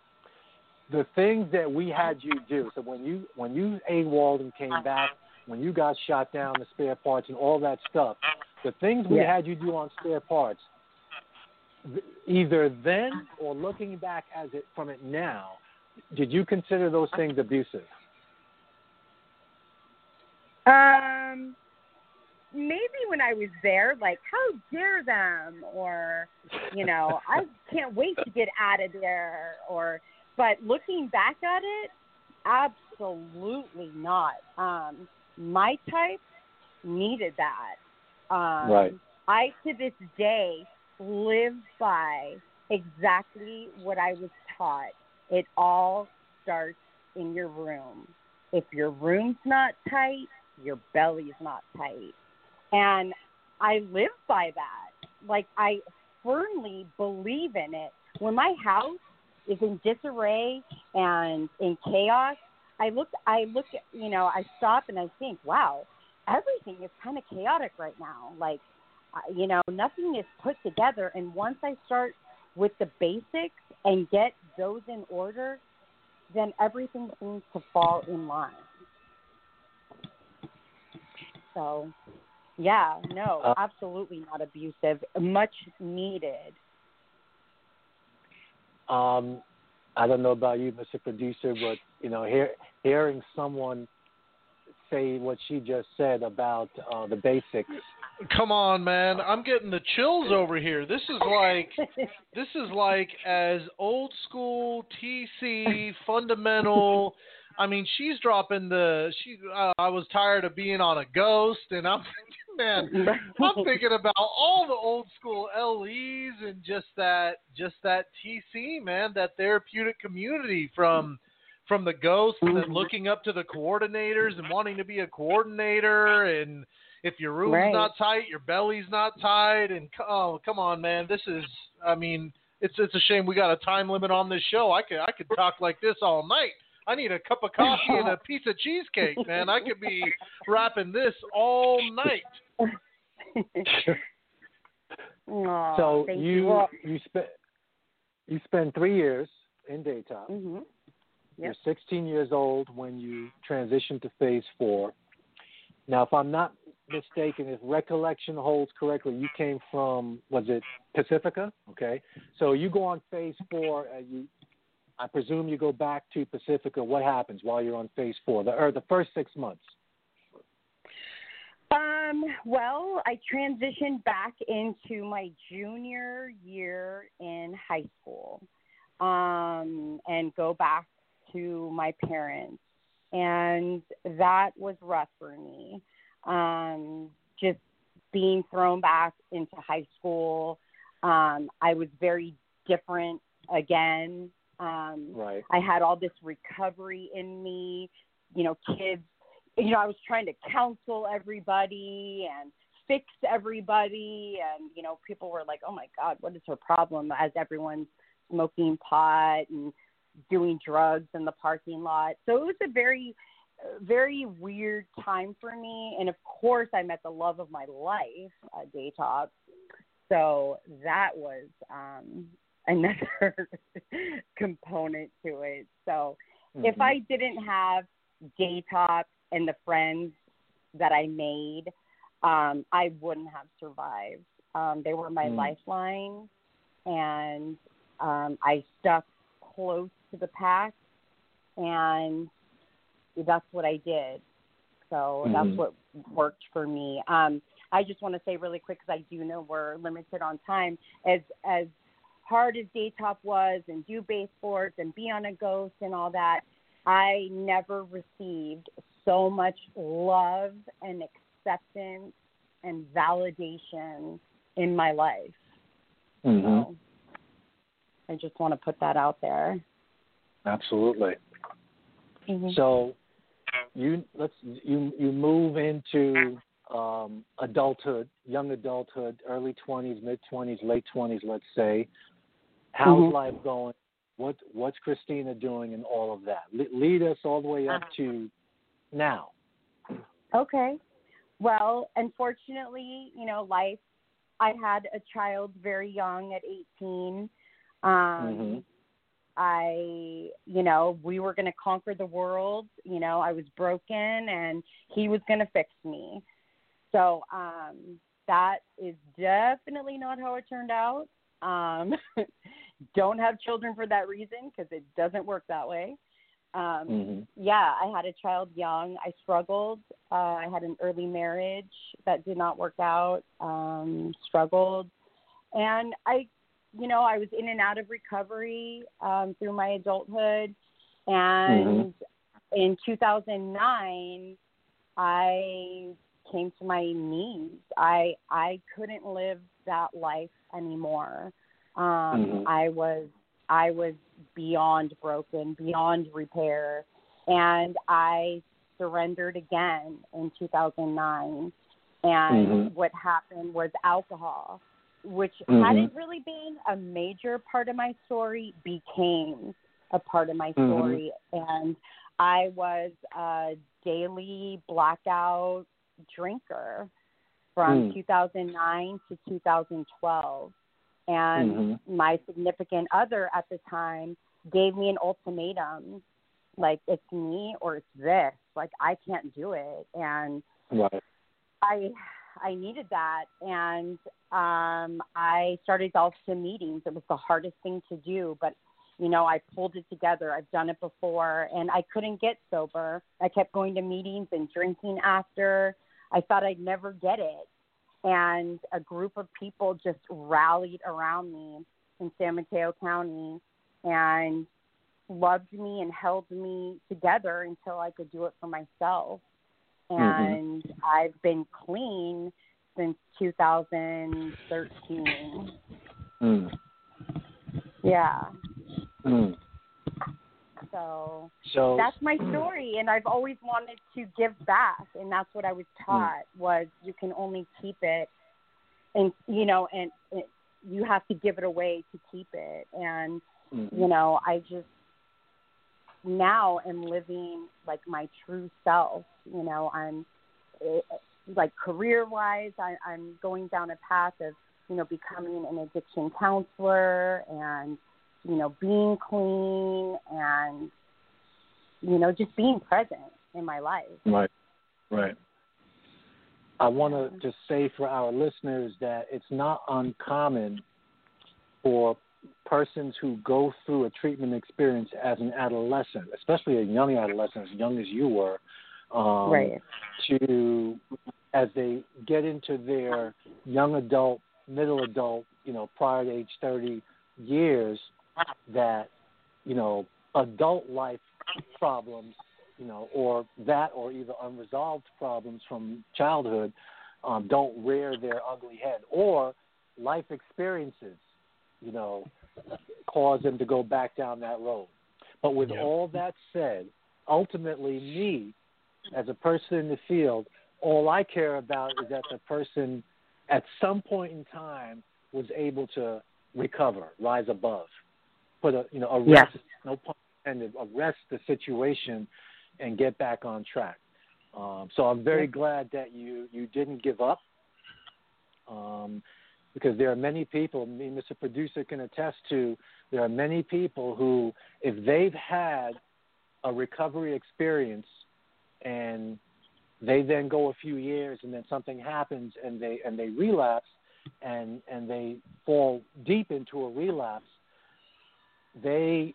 [0.90, 2.70] the things that we had you do.
[2.74, 5.10] So when you when you AWOL and came back,
[5.46, 8.16] when you got shot down, the spare parts and all that stuff,
[8.64, 9.34] the things we Yeah.
[9.34, 10.70] had you do on spare parts, th-
[12.26, 15.52] either then or looking back as it from it now,
[16.14, 17.84] did you consider those things abusive?
[20.66, 21.54] Um,
[22.52, 26.28] maybe when I was there, like, how dare them, or
[26.74, 27.40] you know, I
[27.72, 30.00] can't wait to get out of there, or.
[30.36, 31.90] But looking back at it,
[32.46, 34.34] absolutely not.
[34.56, 36.20] Um, my type
[36.84, 38.34] needed that.
[38.34, 38.94] Um, Right.
[39.26, 40.64] I to this day
[41.00, 42.34] live by
[42.70, 44.92] exactly what I was taught.
[45.30, 46.08] It all
[46.42, 46.78] starts
[47.16, 48.06] in your room.
[48.52, 50.26] If your room's not tight,
[50.62, 52.14] your belly's not tight.
[52.72, 53.12] And
[53.60, 55.08] I live by that.
[55.28, 55.80] Like I
[56.22, 57.92] firmly believe in it.
[58.18, 58.98] When my house
[59.46, 60.62] is in disarray
[60.94, 62.36] and in chaos,
[62.80, 65.86] I look I look at you know, I stop and I think, wow,
[66.28, 68.32] everything is kind of chaotic right now.
[68.38, 68.60] Like
[69.34, 72.14] you know, nothing is put together and once I start
[72.56, 75.58] with the basics and get those in order,
[76.34, 78.52] then everything seems to fall in line.
[81.54, 81.90] So,
[82.58, 85.02] yeah, no, Uh, absolutely not abusive.
[85.18, 86.54] Much needed.
[88.88, 89.42] Um,
[89.96, 91.02] I don't know about you, Mr.
[91.02, 92.50] Producer, but you know, hear,
[92.82, 93.88] hearing someone
[94.90, 97.70] say what she just said about uh, the basics.
[98.36, 99.20] Come on, man.
[99.20, 100.84] I'm getting the chills over here.
[100.84, 101.70] This is like
[102.34, 107.14] this is like as old school TC fundamental.
[107.58, 109.38] I mean, she's dropping the she.
[109.54, 113.08] Uh, I was tired of being on a ghost, and I'm thinking, man,
[113.40, 119.12] I'm thinking about all the old school LEs and just that just that TC, man,
[119.14, 121.18] that therapeutic community from
[121.68, 122.72] from the ghosts and Mhm.
[122.72, 126.66] looking up to the coordinators and wanting to be a coordinator and
[127.04, 127.72] if your room's Right.
[127.72, 131.44] not tight, your belly's not tight and oh, come on, man, this is
[131.84, 134.72] I mean, it's it's a shame we got a time limit on this show.
[134.72, 136.52] I could I could talk like this all night.
[136.88, 139.48] I need a cup of coffee and a piece of cheesecake, man.
[139.50, 140.12] I could be
[140.48, 142.24] rapping this all night.
[145.30, 146.46] Aw, so you you.
[146.46, 147.26] Well, you spent
[148.26, 149.28] you spend three years
[149.68, 150.62] in daytop.
[151.38, 151.44] Mhm.
[151.44, 154.92] You're 16 years old when you transition to phase four.
[155.86, 156.52] Now, if I'm not
[156.90, 160.62] mistaken, if recollection holds correctly, you came from was it
[160.94, 161.52] Pacifica?
[161.70, 162.02] Okay,
[162.38, 163.86] so you go on phase four.
[163.88, 164.26] Uh, you,
[164.98, 166.82] I presume you go back to Pacifica.
[166.82, 168.44] What happens while you're on phase four?
[168.44, 169.62] The or the first six months.
[171.70, 178.40] Um, well, I transitioned back into my junior year in high school
[179.00, 180.86] um, and go back
[181.32, 182.58] to my parents.
[183.12, 185.80] And that was rough for me.
[186.24, 187.08] Um,
[187.40, 187.58] just
[188.12, 190.58] being thrown back into high school.
[191.02, 192.34] Um, I was very
[192.66, 193.20] different
[193.54, 194.30] again.
[194.60, 195.44] Um, Right.
[195.50, 197.90] I had all this recovery in me.
[198.34, 199.02] You know, kids,
[199.56, 202.52] you know, I was trying to counsel everybody and
[202.86, 204.38] fix everybody.
[204.42, 207.12] And, you know, people were like, oh my God, what is her problem?
[207.18, 207.86] As everyone's
[208.30, 209.72] smoking pot and
[210.30, 212.14] doing drugs in the parking lot.
[212.26, 213.14] So it was a very,
[213.82, 215.96] very weird time for me.
[216.00, 219.28] And of course, I met the love of my life at Daytop.
[220.08, 222.26] So that was um,
[222.66, 223.48] another
[224.36, 225.66] component to it.
[225.84, 226.16] So
[226.56, 226.80] if Mhm.
[226.80, 227.84] I didn't have
[228.38, 230.12] Daytop and the friends
[230.74, 231.64] that I made,
[232.22, 234.24] um, I wouldn't have survived.
[234.54, 235.36] Um, they were my Mm.
[235.36, 236.28] lifeline,
[236.86, 237.56] and
[238.00, 239.04] um, I stuck
[239.40, 240.74] close to the pack,
[241.56, 242.28] and
[243.16, 244.22] that's what I did.
[244.90, 245.32] So Mhm.
[245.32, 245.74] that's what
[246.14, 247.02] worked for me.
[247.08, 247.42] Um,
[247.72, 250.78] I just want to say really quick because I do know we're limited on time.
[251.04, 251.68] As as
[252.22, 256.10] hard as Daytop was, and do base boards and be on a ghost and all
[256.10, 256.40] that,
[256.86, 258.70] I never received
[259.04, 262.14] so much love and acceptance
[262.64, 264.18] and validation
[264.56, 265.34] in my life.
[266.24, 266.42] Mhm.
[266.42, 266.76] So
[268.08, 269.60] I just want to put that out there.
[270.48, 271.14] Absolutely.
[272.28, 272.50] Mm-hmm.
[272.54, 272.94] So
[273.74, 276.40] you let's you you move into
[276.74, 281.86] um, adulthood, young adulthood, early 20s, mid 20s, late 20s, let's say.
[282.72, 283.12] How's Mhm.
[283.12, 283.74] life going?
[284.16, 286.44] What What's Christina doing, and all of that?
[286.52, 288.30] Le- lead us all the way up to
[288.92, 289.30] now.
[290.34, 290.78] Okay.
[291.38, 293.78] Well, unfortunately, you know, life.
[294.40, 297.28] I had a child very young at 18.
[297.82, 298.64] Um, Mhm.
[299.38, 302.66] I, you know, we were going to conquer the world.
[302.84, 306.20] You know, I was broken and he was going to fix me.
[306.92, 311.06] So um, that is definitely not how it turned out.
[311.40, 311.94] Um,
[312.96, 315.96] don't have children for that reason because it doesn't work that way.
[316.54, 317.26] Um, Mhm.
[317.36, 318.96] yeah, I had a child young.
[319.04, 319.80] I struggled.
[320.10, 321.66] Uh, I had an early marriage
[322.06, 323.22] that did not work out.
[323.38, 324.90] Um, struggled,
[325.52, 326.26] and I,
[326.72, 330.54] you know, I was in and out of recovery um, through my adulthood.
[331.06, 331.94] And
[332.52, 334.36] in 2009,
[334.96, 335.94] I
[336.30, 337.52] came to my knees.
[337.76, 341.32] I I couldn't live that life anymore.
[341.76, 342.42] Um, Mhm.
[342.46, 343.08] I was
[343.48, 343.94] I was
[344.34, 346.84] beyond broken, beyond repair,
[347.26, 348.42] and I
[348.76, 351.52] surrendered again in 2009.
[352.04, 352.74] And Mhm.
[352.74, 354.60] what happened was alcohol,
[355.04, 355.62] which Mhm.
[355.64, 359.54] hadn't really been a major part of my story, became
[359.92, 360.66] a part of my Mhm.
[360.68, 361.12] story.
[361.32, 361.76] And
[362.18, 365.66] I was a daily blackout
[366.14, 366.88] drinker
[367.54, 367.94] from Mm.
[367.94, 370.52] 2009 to 2012.
[371.06, 371.80] And Mhm.
[371.86, 374.16] my significant other at the time
[374.50, 376.02] gave me an ultimatum
[376.56, 378.34] like, it's me or it's this.
[378.56, 379.86] Like, I can't do it.
[379.94, 381.02] And Right.
[381.62, 381.92] I
[382.42, 383.98] I needed that and
[384.32, 386.82] um I started Delta meetings.
[386.86, 388.54] It was the hardest thing to do, but
[388.98, 390.32] you know, I pulled it together.
[390.32, 393.02] I've done it before and I couldn't get sober.
[393.20, 395.76] I kept going to meetings and drinking after.
[396.12, 397.48] I thought I'd never get it.
[398.04, 401.58] And a group of people just rallied around me
[402.00, 403.40] in San Mateo County
[403.84, 404.46] and
[405.08, 409.20] loved me and held me together until I could do it for myself
[409.90, 412.32] and I've been clean
[412.76, 415.52] since 2013.
[416.22, 416.50] Mm.
[417.82, 418.20] Yeah.
[419.04, 419.36] Mm.
[420.70, 425.44] So So that's my story and I've always wanted to give back and that's what
[425.44, 428.08] I was taught was you can only keep it
[428.94, 430.28] and you know and it,
[430.68, 433.22] you have to give it away to keep it and
[433.52, 433.80] Mhm.
[433.80, 434.68] you know, I just
[436.08, 439.04] now am living like my true self.
[439.24, 440.06] You know, I'm
[440.64, 440.80] eh,
[441.36, 444.32] like career wise, I, I'm going down a path of,
[444.68, 447.78] you know, becoming an addiction counselor and,
[448.24, 450.70] you know, being clean and,
[451.80, 453.00] you know, just being present
[453.34, 453.84] in my life.
[454.04, 454.30] Right,
[454.90, 455.14] right.
[456.60, 460.60] I want to just say for our listeners that it's not uncommon
[461.62, 461.96] for
[462.46, 467.58] persons who go through a treatment experience as an adolescent, especially a young adolescent, as
[467.58, 468.40] young as you were,
[468.90, 469.62] um, Right.
[470.08, 470.78] to
[471.34, 473.14] as they get into their
[473.44, 476.82] young adult, middle adult, you know, prior to age 30
[477.18, 477.78] years,
[478.48, 478.88] that,
[479.44, 481.00] you know, adult life
[481.58, 482.14] problems,
[482.56, 486.52] you know, or that or either unresolved problems from childhood
[487.04, 489.34] um, don't rear their ugly head, or
[489.78, 490.96] life experiences,
[491.60, 492.06] you know,
[492.86, 494.68] cause them to go back down that road.
[495.22, 495.58] But with Yep.
[495.58, 496.66] all that said,
[497.08, 498.34] ultimately, me,
[498.94, 500.26] as a person in the field,
[500.60, 502.82] all I care about is that the person
[503.28, 504.82] at some point in time
[505.12, 506.02] was able to
[506.34, 507.66] recover, rise above,
[508.40, 509.42] put a you know arrest, Yes.
[509.64, 509.94] no pun
[510.24, 512.06] intended, arrest the situation
[512.60, 513.78] and get back on track.
[514.34, 517.20] Um, so I'm very glad that you you didn't give up,
[518.46, 519.02] um,
[519.54, 520.66] because there are many people.
[520.66, 521.18] Me, Mr.
[521.18, 522.56] Producer, can attest to.
[522.90, 524.32] There are many people who,
[524.62, 525.72] if they've had
[526.44, 527.86] a recovery experience
[528.62, 529.18] and
[529.80, 533.68] they then go a few years and then something happens and they and they relapse
[534.22, 537.26] and and they fall deep into a relapse
[538.62, 539.14] they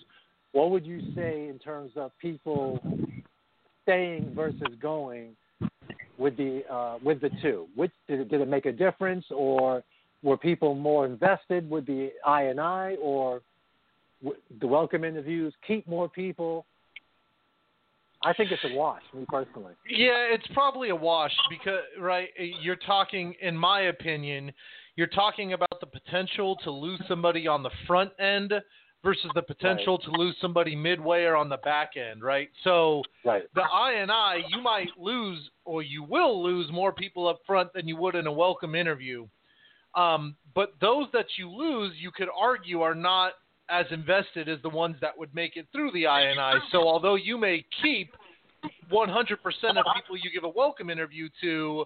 [0.53, 2.79] what would you say in terms of people
[3.85, 5.31] staying versus going
[6.19, 7.67] with the uh, with the two?
[7.75, 9.83] Which did it, did it make a difference, or
[10.23, 13.43] were people more invested with the I and I, or
[14.23, 16.67] w- the welcome interviews keep more people?
[18.25, 19.75] I think it's a wash, me personally.
[19.89, 24.53] Yeah, it's probably a wash because right, you're talking in my opinion,
[24.97, 28.53] you're talking about the potential to lose somebody on the front end
[29.03, 32.49] versus the potential to lose somebody midway or on the back end, right?
[32.63, 33.43] So Right.
[33.55, 37.73] the I and I, you might lose or you will lose more people up front
[37.73, 39.27] than you would in a welcome interview.
[39.95, 43.33] Um, but those that you lose, you could argue are not
[43.69, 46.59] as invested as the ones that would make it through the INI.
[46.71, 48.15] So although you may keep
[48.93, 51.85] 100% of people you give a welcome interview to,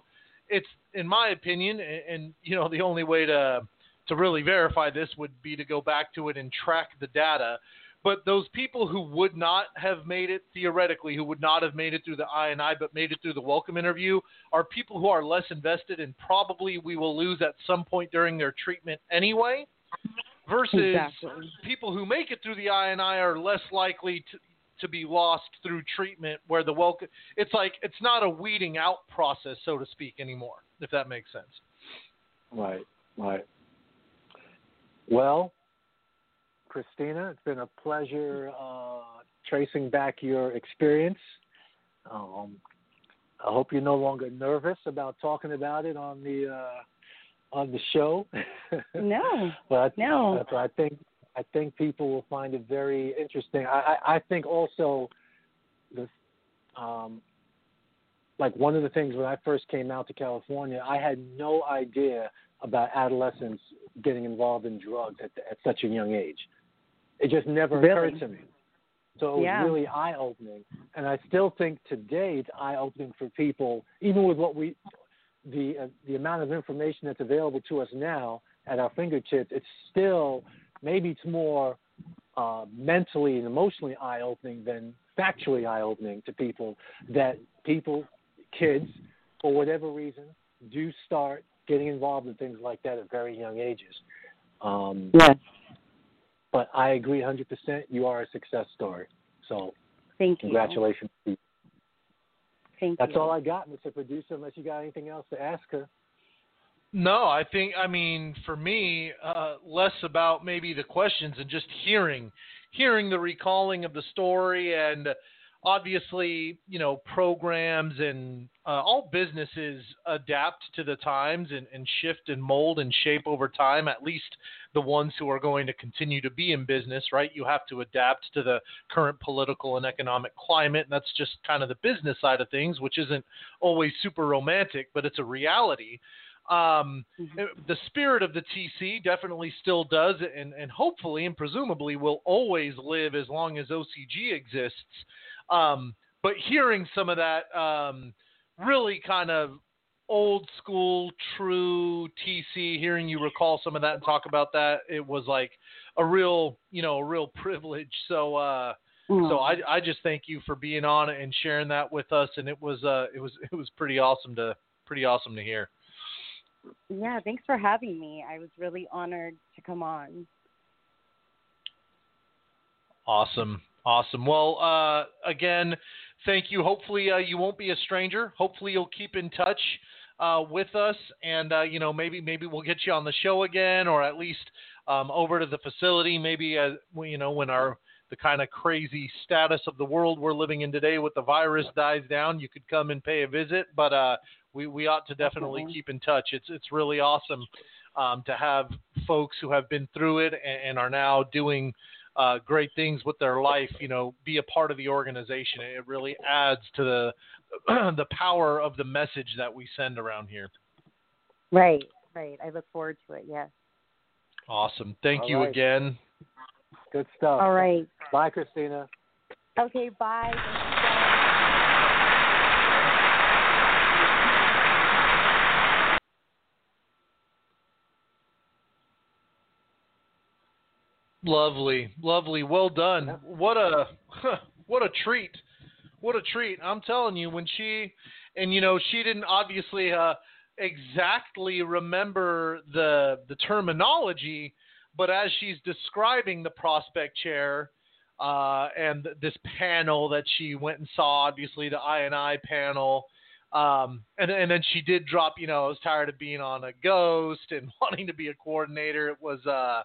[0.49, 3.61] it's in my opinion, and, and you know the only way to
[4.07, 7.57] to really verify this would be to go back to it and track the data.
[8.03, 11.93] But those people who would not have made it theoretically, who would not have made
[11.93, 14.21] it through the INI but made it through the welcome interview,
[14.53, 18.37] are people who are less invested and probably we will lose at some point during
[18.37, 19.65] their treatment anyway.
[20.49, 21.51] Versus Exactly.
[21.63, 24.37] people who make it through the I and I are less likely to
[24.79, 26.39] to be lost through treatment.
[26.47, 30.57] Where the welcome, it's like it's not a weeding out process, so to speak, anymore.
[30.79, 31.45] If that makes sense.
[32.51, 32.85] Right,
[33.17, 33.45] right.
[35.09, 35.51] Well,
[36.69, 39.01] Christina, it's been a pleasure uh,
[39.49, 41.17] tracing back your experience.
[42.09, 42.55] Um,
[43.45, 46.69] I hope you're no longer nervous about talking about it on the uh,
[47.51, 48.25] on the show.
[48.93, 50.43] No, but no.
[50.51, 50.97] but I think
[51.37, 53.65] I think people will find it very interesting.
[53.65, 55.09] I, I, I think also
[55.95, 56.09] the
[56.75, 57.21] um,
[58.39, 61.63] like one of the things when I first came out to California, I had no
[61.63, 62.29] idea
[62.61, 63.61] about adolescents
[64.03, 66.39] getting involved in drugs at, at such a young age.
[67.19, 68.09] It just never Really?
[68.09, 68.39] occurred to me.
[69.19, 69.63] So it was Yeah.
[69.63, 70.63] really eye opening,
[70.95, 74.75] and I still think today it's eye opening for people, even with what we,
[75.51, 79.51] the uh, the amount of information that's available to us now at our fingertips.
[79.51, 80.43] It's still
[80.81, 81.77] maybe it's more
[82.35, 86.77] uh, mentally and emotionally eye opening than factually eye opening to people
[87.09, 88.05] that people,
[88.57, 88.85] kids,
[89.41, 90.23] for whatever reason,
[90.71, 93.93] do start getting involved in things like that at very young ages.
[94.61, 95.35] Um, Yes.
[96.51, 97.83] but I agree 100%.
[97.89, 99.07] You are a success story.
[99.49, 99.73] So
[100.17, 100.49] Thank you.
[102.77, 102.97] Congratulations.
[102.97, 103.21] Thank That's you.
[103.21, 103.93] all I got, Mr.
[103.93, 104.35] Producer.
[104.35, 105.87] Unless you got anything else to ask her.
[106.93, 111.65] No, I think I mean for me, uh, less about maybe the questions and just
[111.83, 112.31] hearing,
[112.71, 115.09] hearing the recalling of the story, and
[115.67, 122.29] obviously, you know, programs and uh, all businesses adapt to the times and, and shift
[122.29, 123.89] and mold and shape over time.
[123.89, 124.37] At least
[124.73, 127.31] the ones who are going to continue to be in business, right?
[127.33, 130.85] You have to adapt to the current political and economic climate.
[130.85, 133.25] And that's just kind of the business side of things, which isn't
[133.59, 135.99] always super romantic, but it's a reality.
[136.49, 137.67] Um, Mhm.
[137.67, 142.73] the spirit of the TC definitely still does, and, and hopefully and presumably will always
[142.77, 145.05] live as long as OCG exists.
[145.49, 148.13] Um, but hearing some of that um,
[148.57, 149.59] really kind of
[150.09, 155.05] old school, true TC, hearing you recall some of that and talk about that, it
[155.05, 155.51] was like
[155.97, 157.91] a real, you know, a real privilege.
[158.07, 158.73] So, uh,
[159.09, 159.29] Mm.
[159.29, 162.49] so I, I just thank you for being on and sharing that with us, and
[162.49, 164.53] it was, uh, it was, it was pretty awesome to,
[164.85, 165.69] pretty awesome to hear.
[166.89, 168.25] Yeah, thanks for having me.
[168.29, 170.27] I was really honored to come on.
[173.07, 173.61] Awesome.
[173.87, 174.25] Awesome.
[174.25, 175.73] Well, uh, again,
[176.25, 176.61] thank you.
[176.61, 178.33] Hopefully, uh, you won't be a stranger.
[178.37, 179.61] Hopefully, you'll keep in touch
[180.19, 183.43] uh, with us, and uh, you know, maybe maybe we'll get you on the show
[183.43, 184.51] again, or at least
[184.89, 186.17] um, over to the facility.
[186.17, 186.71] Maybe uh,
[187.01, 187.77] you know when our
[188.09, 191.65] the kind of crazy status of the world we're living in today with the virus
[191.73, 193.67] dies down, you could come and pay a visit.
[193.73, 194.17] But uh,
[194.51, 195.73] we we ought to definitely Definitely.
[195.73, 196.31] keep in touch.
[196.33, 197.45] It's it's really awesome
[197.95, 198.69] um, to have
[199.07, 201.73] folks who have been through it and, and are now doing
[202.17, 205.61] uh, great things with their life, you know, be a part of the organization.
[205.61, 207.13] It really adds to the
[207.95, 210.49] the power of the message that we send around here.
[211.51, 212.37] Right, right.
[212.43, 213.25] I look forward to it.
[213.27, 213.49] Yes.
[214.49, 214.95] Awesome.
[215.03, 215.49] Thank All you right.
[215.49, 215.97] again.
[216.91, 217.41] Good stuff.
[217.41, 217.87] All right.
[218.11, 218.87] Bye, Christina.
[219.59, 219.89] Okay.
[219.97, 220.73] Bye.
[231.27, 232.43] Lovely, lovely.
[232.43, 233.19] Well done.
[233.21, 233.87] What a
[234.67, 235.31] what a treat.
[235.99, 236.57] What a treat.
[236.63, 237.93] I'm telling you when she
[238.37, 240.13] and you know she didn't obviously uh
[240.57, 244.53] exactly remember the the terminology,
[244.95, 247.71] but as she's describing the prospect chair
[248.21, 253.05] uh and this panel that she went and saw obviously the I and I panel
[253.51, 256.63] um and and then she did drop, you know, I was tired of being on
[256.63, 259.09] a ghost and wanting to be a coordinator.
[259.09, 259.83] It was uh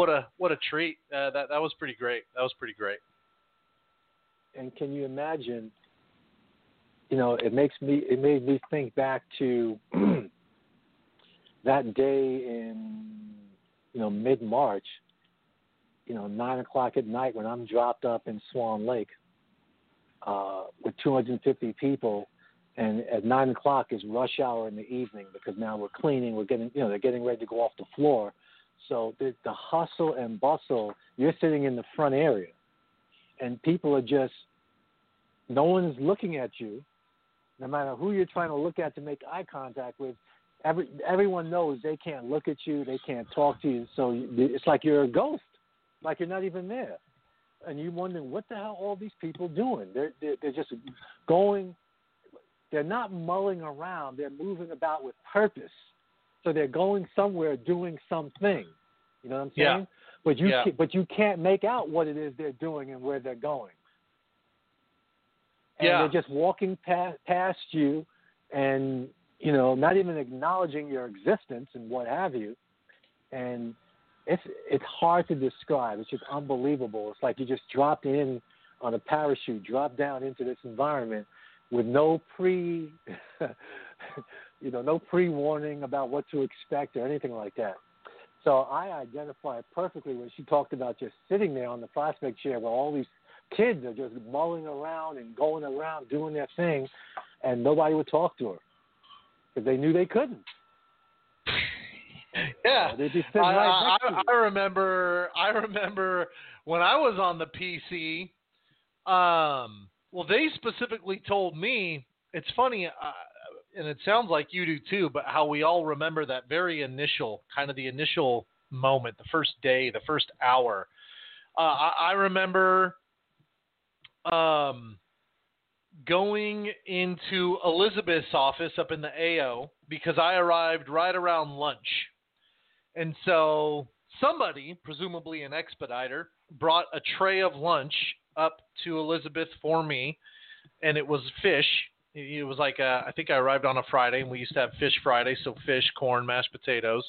[0.00, 0.96] what a what a treat.
[1.14, 2.22] Uh, that that was pretty great.
[2.34, 3.00] That was pretty great.
[4.58, 5.70] And can you imagine?
[7.10, 9.78] You know, it makes me it made me think back to
[11.64, 13.10] that day in
[13.92, 14.86] you know mid March.
[16.06, 19.10] you know, nine o'clock at night when I'm dropped up in Swan Lake
[20.26, 22.28] uh, with 250 people,
[22.76, 26.44] and at nine o'clock is rush hour in the evening because now we're cleaning, we're
[26.44, 28.32] getting, you know, they're getting ready to go off the floor.
[28.88, 32.48] So the, the hustle and bustle, you're sitting in the front area,
[33.40, 34.32] and people are just,
[35.48, 36.82] no one's looking at you,
[37.60, 40.14] no matter who you're trying to look at to make eye contact with.
[40.62, 44.66] Every, everyone knows they can't look at you, they can't talk to you, so it's
[44.66, 45.42] like you're a ghost,
[46.02, 46.98] like you're not even there,
[47.66, 49.88] and you're wondering what the hell all these people doing?
[49.94, 50.74] They're they're, they're just
[51.26, 51.74] going,
[52.70, 55.72] they're not mulling around, they're moving about with purpose,
[56.42, 58.66] so they're going somewhere, doing something.
[59.22, 59.80] You know what I'm saying?
[59.80, 59.84] Yeah.
[60.24, 60.64] But you Yeah.
[60.76, 63.74] but you can't make out what it is they're doing and where they're going.
[65.78, 65.98] And Yeah.
[65.98, 68.06] they're just walking past, past you
[68.52, 72.56] and you know not even acknowledging your existence and what have you
[73.32, 73.74] and
[74.26, 78.42] it's it's hard to describe it's just unbelievable it's like you just dropped in
[78.80, 81.26] on a parachute dropped down into this environment
[81.70, 82.92] with no pre
[84.60, 87.74] you know no pre warning about what to expect or anything like that
[88.44, 92.38] so i identify it perfectly when she talked about just sitting there on the prospect
[92.40, 93.06] chair where all these
[93.56, 96.86] kids are just mulling around and going around doing their thing
[97.42, 98.58] and nobody would talk to her
[99.54, 100.44] because they knew they couldn't.
[102.64, 102.96] Yeah.
[102.96, 106.28] Sitting I, right I, I remember I remember
[106.64, 108.30] when I was on the PC
[109.10, 112.88] um well they specifically told me it's funny
[113.76, 117.42] and it sounds like you do too but how we all remember that very initial
[117.54, 120.86] kind of the initial moment the first day the first hour
[121.58, 122.96] uh, I, I remember
[124.30, 124.98] um
[126.06, 131.78] going into Elizabeth's office up in the AO because I arrived right around lunch.
[132.96, 133.88] And so
[134.20, 137.94] somebody, presumably an expediter, brought a tray of lunch
[138.36, 140.18] up to Elizabeth for me,
[140.82, 141.66] and it was fish.
[142.14, 144.60] It was like a, I think I arrived on a Friday, and we used to
[144.60, 147.08] have Fish Friday, so fish, corn, mashed potatoes,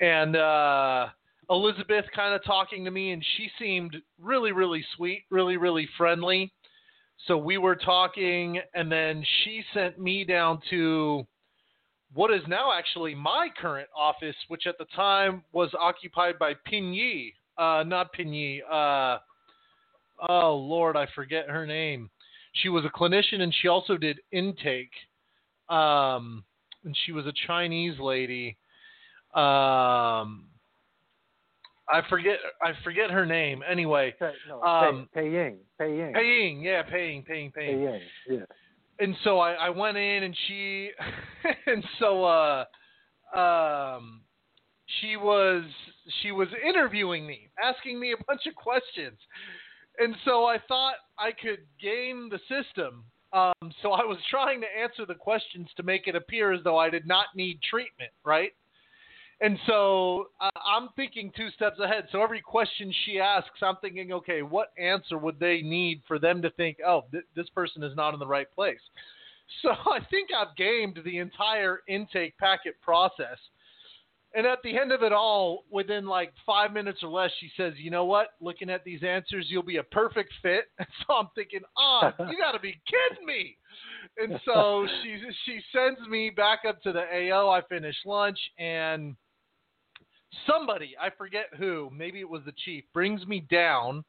[0.00, 1.08] and uh,
[1.50, 6.52] Elizabeth kind of talking to me, and she seemed really, really sweet, really, really friendly.
[7.26, 11.26] So we were talking, and then she sent me down to
[12.14, 17.34] what is now actually my current office, which at the time was occupied by Pinyi.
[17.58, 18.60] Uh, not Pinyi.
[18.62, 19.18] Uh,
[20.28, 22.08] oh, Lord, I forget her name.
[22.52, 24.92] She was a clinician and she also did intake.
[25.68, 26.44] Um,
[26.84, 28.56] and she was a Chinese lady.
[29.34, 30.46] Um,
[31.92, 33.62] I forget I forget her name.
[33.68, 35.58] Anyway, Pei- no, Um, Pei, Pei Ying.
[35.78, 36.12] Pei Ying.
[36.14, 37.82] Paying, yeah, paying, paying, Pei paying.
[37.82, 38.00] Ying.
[38.28, 38.44] Yeah.
[38.98, 40.90] and so I, I went in and she
[41.66, 42.64] and so uh
[43.36, 44.22] um
[45.00, 45.62] she was
[46.22, 49.18] she was interviewing me asking me a bunch of questions
[50.00, 54.66] and so i thought i could game the system um so i was trying to
[54.66, 58.52] answer the questions to make it appear as though i did not need treatment right
[59.42, 62.08] and so uh, I'm thinking two steps ahead.
[62.12, 66.42] So every question she asks, I'm thinking, okay, what answer would they need for them
[66.42, 68.80] to think, oh, th- this person is not in the right place?
[69.62, 73.38] So I think I've gamed the entire intake packet process.
[74.34, 77.74] And at the end of it all, within like five minutes or less, she says,
[77.76, 78.28] you know what?
[78.40, 80.66] Looking at these answers, you'll be a perfect fit.
[81.06, 83.56] So I'm thinking, oh, you got to be kidding me.
[84.18, 87.48] And so she she sends me back up to the AO.
[87.48, 89.16] I finish lunch and
[90.46, 94.04] somebody, I forget who, maybe it was the chief, brings me down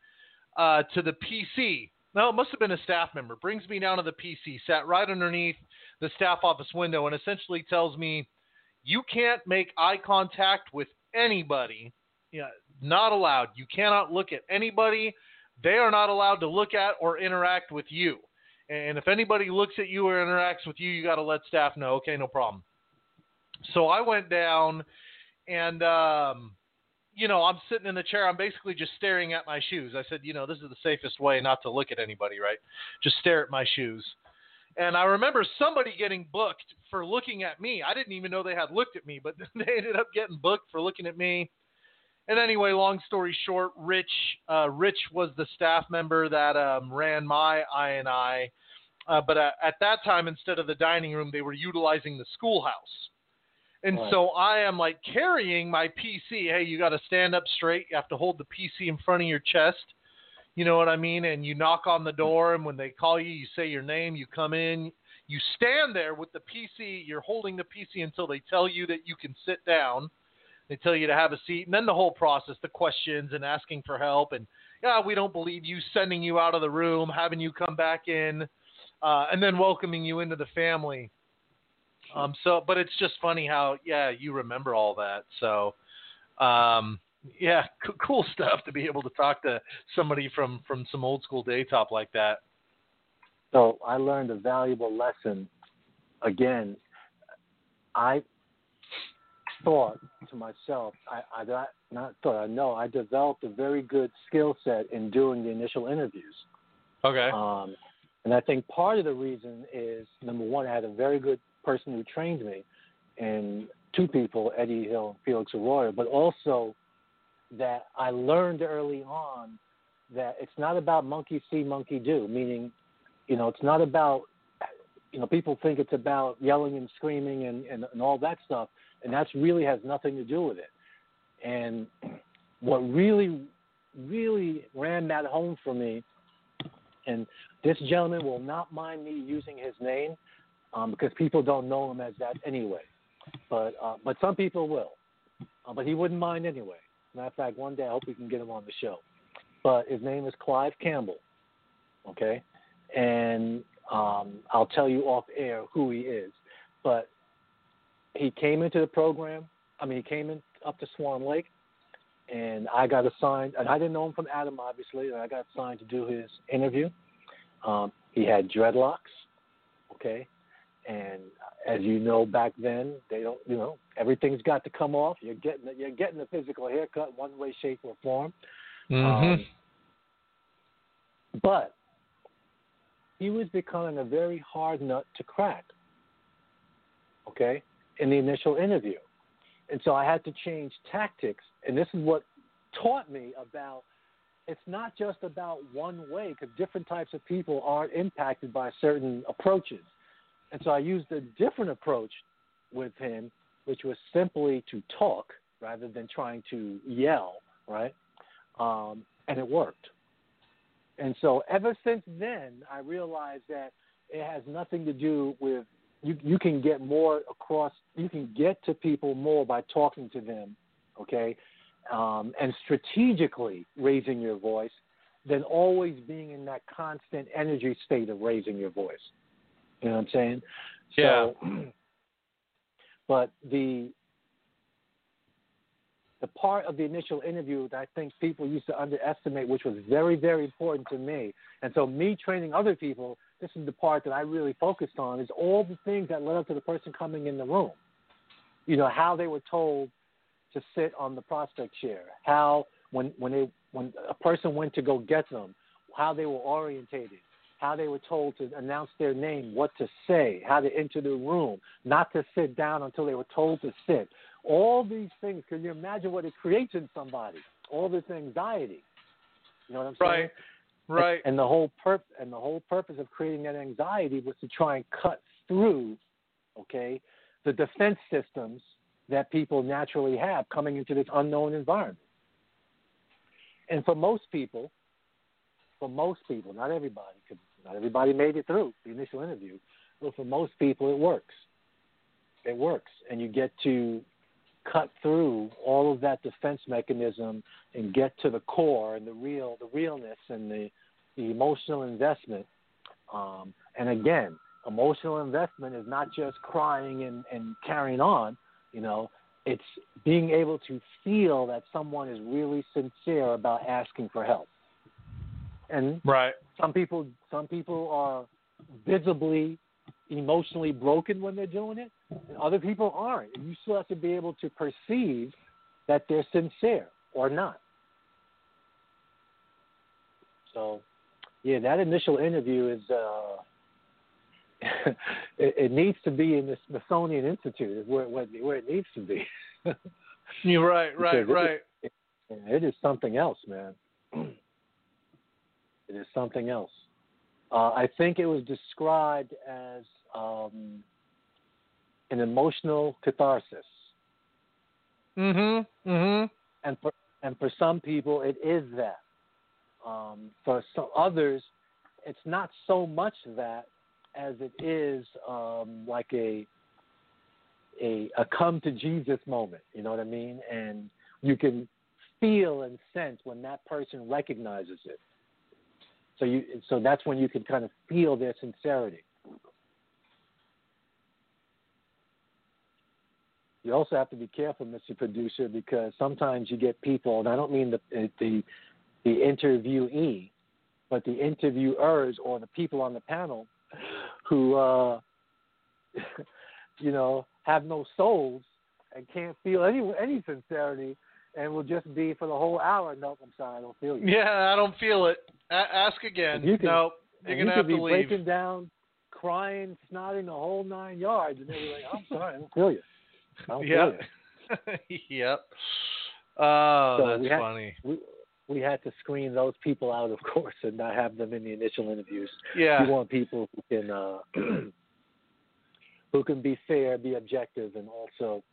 [0.58, 1.90] uh, to the PC.
[2.14, 3.38] No, it must have been a staff member.
[3.38, 5.56] Brings me down to the PC, sat right underneath
[6.02, 8.28] the staff office window, and essentially tells me,
[8.84, 11.94] "You can't make eye contact with anybody.
[12.32, 12.50] Yeah,
[12.82, 13.50] not allowed.
[13.56, 15.14] You cannot look at anybody.
[15.64, 18.18] They are not allowed to look at or interact with you.
[18.70, 21.76] And if anybody looks at you or interacts with you, you got to let staff
[21.78, 21.96] know.
[21.96, 22.64] Okay, no problem."
[23.74, 24.84] So I went down
[25.48, 26.52] and um,
[27.14, 28.28] you know, I'm sitting in the chair.
[28.28, 29.94] I'm basically just staring at my shoes.
[29.96, 32.58] I said, you know, this is the safest way not to look at anybody, right?
[33.04, 34.06] Just stare at my shoes.
[34.78, 37.84] And I remember somebody getting booked for looking at me.
[37.84, 40.70] I didn't even know they had looked at me, but they ended up getting booked
[40.72, 41.50] for looking at me.
[42.28, 44.12] And anyway, long story short, Rich,
[44.50, 48.52] uh, Rich was the staff member that um, ran my I INI.
[49.08, 52.26] Uh, but uh, at that time, instead of the dining room, they were utilizing the
[52.34, 53.10] schoolhouse.
[53.84, 54.12] And Right.
[54.12, 56.52] so I am like carrying my PC.
[56.52, 57.88] Hey, you got to stand up straight.
[57.90, 59.84] You have to hold the PC in front of your chest.
[60.56, 61.26] You know what I mean?
[61.26, 64.16] And you knock on the door, and when they call you, you say your name.
[64.16, 64.92] You come in.
[65.28, 67.04] You stand there with the PC.
[67.06, 70.10] You're holding the PC until they tell you that you can sit down.
[70.68, 73.44] They tell you to have a seat, and then the whole process, the questions and
[73.44, 74.48] asking for help, and
[74.82, 78.08] yeah, we don't believe you, sending you out of the room, having you come back
[78.08, 78.48] in,
[79.04, 81.12] uh, and then welcoming you into the family.
[82.16, 85.26] Um, so, but it's just funny how, yeah, you remember all that.
[85.42, 85.76] So,
[86.44, 87.00] um,
[87.40, 89.60] yeah, c- cool stuff to be able to talk to
[89.96, 92.40] somebody from from some old school daytop like that.
[93.52, 95.48] So I learned a valuable lesson.
[96.22, 96.78] Again,
[97.96, 98.22] I
[99.64, 100.00] thought
[100.30, 104.56] to myself, I, I not, not thought, I know I developed a very good skill
[104.64, 106.36] set in doing the initial interviews.
[107.04, 107.30] Okay.
[107.34, 107.76] Um,
[108.24, 111.40] and I think part of the reason is number one, I had a very good
[111.66, 112.64] person who trained me,
[113.18, 116.76] and two people, Eddie Hill and Felix Arroyo, but also
[117.58, 119.58] that I learned early on
[120.16, 122.72] that it's not about monkey see, monkey do, meaning,
[123.28, 124.24] you know, it's not about,
[125.12, 128.70] you know, people think it's about yelling and screaming and, and, and all that stuff,
[129.04, 130.70] and that really has nothing to do with it.
[131.46, 131.88] And
[132.60, 133.42] what really,
[134.08, 136.04] really ran that home for me,
[137.08, 137.26] and
[137.64, 140.16] this gentleman will not mind me using his name
[140.74, 142.82] um, because people don't know him as that anyway.
[143.50, 144.92] But uh, but some people will.
[145.68, 146.81] Uh, but he wouldn't mind anyway.
[147.16, 149.00] Matter of fact, one day I hope we can get him on the show.
[149.64, 151.18] But his name is Clive Campbell.
[152.10, 152.42] Okay,
[152.96, 156.32] and um, I'll tell you off air who he is.
[156.84, 157.10] But
[158.16, 159.46] he came into the program.
[159.80, 161.46] I mean, he came in up to Swan Lake,
[162.34, 163.54] and I got assigned.
[163.58, 165.10] And I didn't know him from Adam, obviously.
[165.10, 166.90] And I got assigned to do his interview.
[167.66, 168.98] Um, he had dreadlocks.
[169.94, 170.28] Okay,
[170.88, 171.22] and
[171.68, 173.40] as you know, back then they don't.
[173.46, 175.18] You know, everything's got to come off.
[175.22, 178.34] You're getting you're getting a physical haircut, one way, shape, or form.
[178.90, 179.34] Mm-hmm.
[179.34, 179.46] Um,
[181.42, 181.76] but
[183.20, 185.66] he was becoming a very hard nut to crack.
[187.28, 187.62] Okay,
[188.00, 188.98] in the initial interview,
[189.70, 191.44] and so I had to change tactics.
[191.68, 192.24] And this is what
[192.82, 193.84] taught me about.
[194.48, 199.24] It's not just about one way because different types of people aren't impacted by certain
[199.30, 199.84] approaches.
[200.52, 202.12] And so I used a different approach
[202.74, 203.32] with him,
[203.66, 207.36] which was simply to talk rather than trying to yell,
[207.68, 207.94] right?
[208.60, 209.88] Um, and it worked.
[210.98, 213.72] And so ever since then, I realized that
[214.10, 215.66] it has nothing to do with
[216.04, 216.18] you.
[216.24, 217.72] You can get more across.
[217.96, 220.56] You can get to people more by talking to them,
[221.00, 221.38] okay,
[221.92, 224.72] um, and strategically raising your voice
[225.26, 229.00] than always being in that constant energy state of raising your voice.
[229.82, 230.42] You know what I'm saying?
[230.98, 231.30] Yeah.
[231.42, 231.48] So,
[233.08, 233.90] but the
[236.22, 239.78] the part of the initial interview that I think people used to underestimate, which was
[239.90, 241.34] very, very important to me.
[241.64, 245.20] And so, me training other people, this is the part that I really focused on,
[245.20, 247.72] is all the things that led up to the person coming in the room.
[248.68, 249.90] You know, how they were told
[250.54, 254.82] to sit on the prospect chair, how when when they when a person went to
[254.82, 255.56] go get them,
[255.96, 257.20] how they were orientated,
[257.62, 261.12] how they were told to announce their name, what to say, how to enter the
[261.12, 264.10] room, not to sit down until they were told to sit.
[264.44, 267.38] All these things, can you imagine what it creates in somebody?
[267.70, 268.84] All this anxiety.
[269.68, 270.12] You know what I'm saying?
[270.12, 270.32] Right.
[270.88, 271.22] Right.
[271.24, 274.48] And, and the whole perp and the whole purpose of creating that anxiety was to
[274.48, 275.96] try and cut through,
[276.60, 277.00] okay,
[277.46, 278.62] the defense systems
[279.08, 282.00] that people naturally have coming into this unknown environment.
[283.70, 284.72] And for most people,
[285.80, 289.58] for most people, not everybody, because not everybody made it through the initial interview,
[290.02, 291.34] but for most people, it works.
[292.44, 294.02] It works, and you get to
[294.72, 297.44] cut through all of that defense mechanism
[297.74, 300.70] and get to the core and the real, the realness and the,
[301.18, 302.46] the emotional investment.
[303.14, 304.38] Um, and again,
[304.68, 308.38] emotional investment is not just crying and, and carrying on.
[308.74, 309.10] You know,
[309.46, 309.64] it's
[310.06, 314.48] being able to feel that someone is really sincere about asking for help.
[315.72, 316.34] And Right.
[316.60, 318.26] some people some people are
[318.86, 319.58] visibly
[320.10, 321.92] emotionally broken when they're doing it
[322.28, 325.34] and other people aren't and you still have to be able to perceive
[325.88, 327.60] that they're sincere or not
[330.54, 330.82] so
[331.44, 333.38] yeah that initial interview is uh
[335.38, 338.88] it, it needs to be in the smithsonian institute is where, where, where it needs
[338.94, 339.26] to be
[340.44, 340.98] You're right.
[340.98, 341.26] Right.
[341.26, 341.48] Because
[341.84, 341.92] it-
[342.30, 342.42] Right.
[342.48, 343.74] it is something else, man.
[345.92, 346.72] it is something else.
[347.52, 349.84] Uh, I think it was described as
[350.16, 350.84] um,
[352.10, 353.66] an emotional catharsis,
[355.18, 355.90] Mm-hmm.
[355.90, 356.26] Mm-hmm.
[356.64, 356.92] and for
[357.24, 359.00] and for some people, it is that.
[359.86, 361.42] Um, for some others,
[362.06, 363.66] it's not so much that
[364.16, 366.46] as it is um, like a
[367.82, 369.64] a a come to Jesus moment.
[369.74, 370.40] You know what I mean?
[370.52, 370.90] And
[371.22, 371.68] you can
[372.20, 375.00] feel and sense when that person recognizes it.
[376.22, 379.00] So you so that's when you can kind of feel their sincerity.
[383.64, 384.96] You also have to be careful, Mr.
[384.96, 387.80] Producer, because sometimes you get people, and I don't mean the
[388.20, 388.44] the
[389.04, 390.30] the interviewee,
[390.92, 393.48] but the interviewers or the people on the panel
[394.30, 395.00] who uh
[396.78, 398.44] you know have no souls
[398.96, 400.96] and can't feel any any sincerity
[401.36, 402.96] and will just be for the whole hour.
[403.00, 404.08] Nope, I'm sorry, I don't feel you.
[404.08, 405.18] Yeah, I don't feel it.
[405.50, 406.44] A- ask again.
[406.44, 406.92] You can- no,
[407.28, 408.08] you're gonna you have could be to leave.
[408.10, 408.70] breaking down,
[409.12, 412.72] crying, snotting the whole nine yards, and they'll be like, "I'm sorry, I don't feel
[412.72, 412.82] you.
[413.40, 413.94] I don't feel
[414.50, 414.80] Yep.
[414.90, 415.40] you." yep.
[416.38, 417.76] Oh, So that's we had- funny.
[417.84, 417.98] We,
[418.48, 421.54] we had to screen those people out, of course, and not have them in the
[421.54, 422.30] initial interviews.
[422.58, 422.84] Yeah.
[422.84, 424.18] We want people who can uh,
[426.12, 428.44] who can be fair, be objective, and also,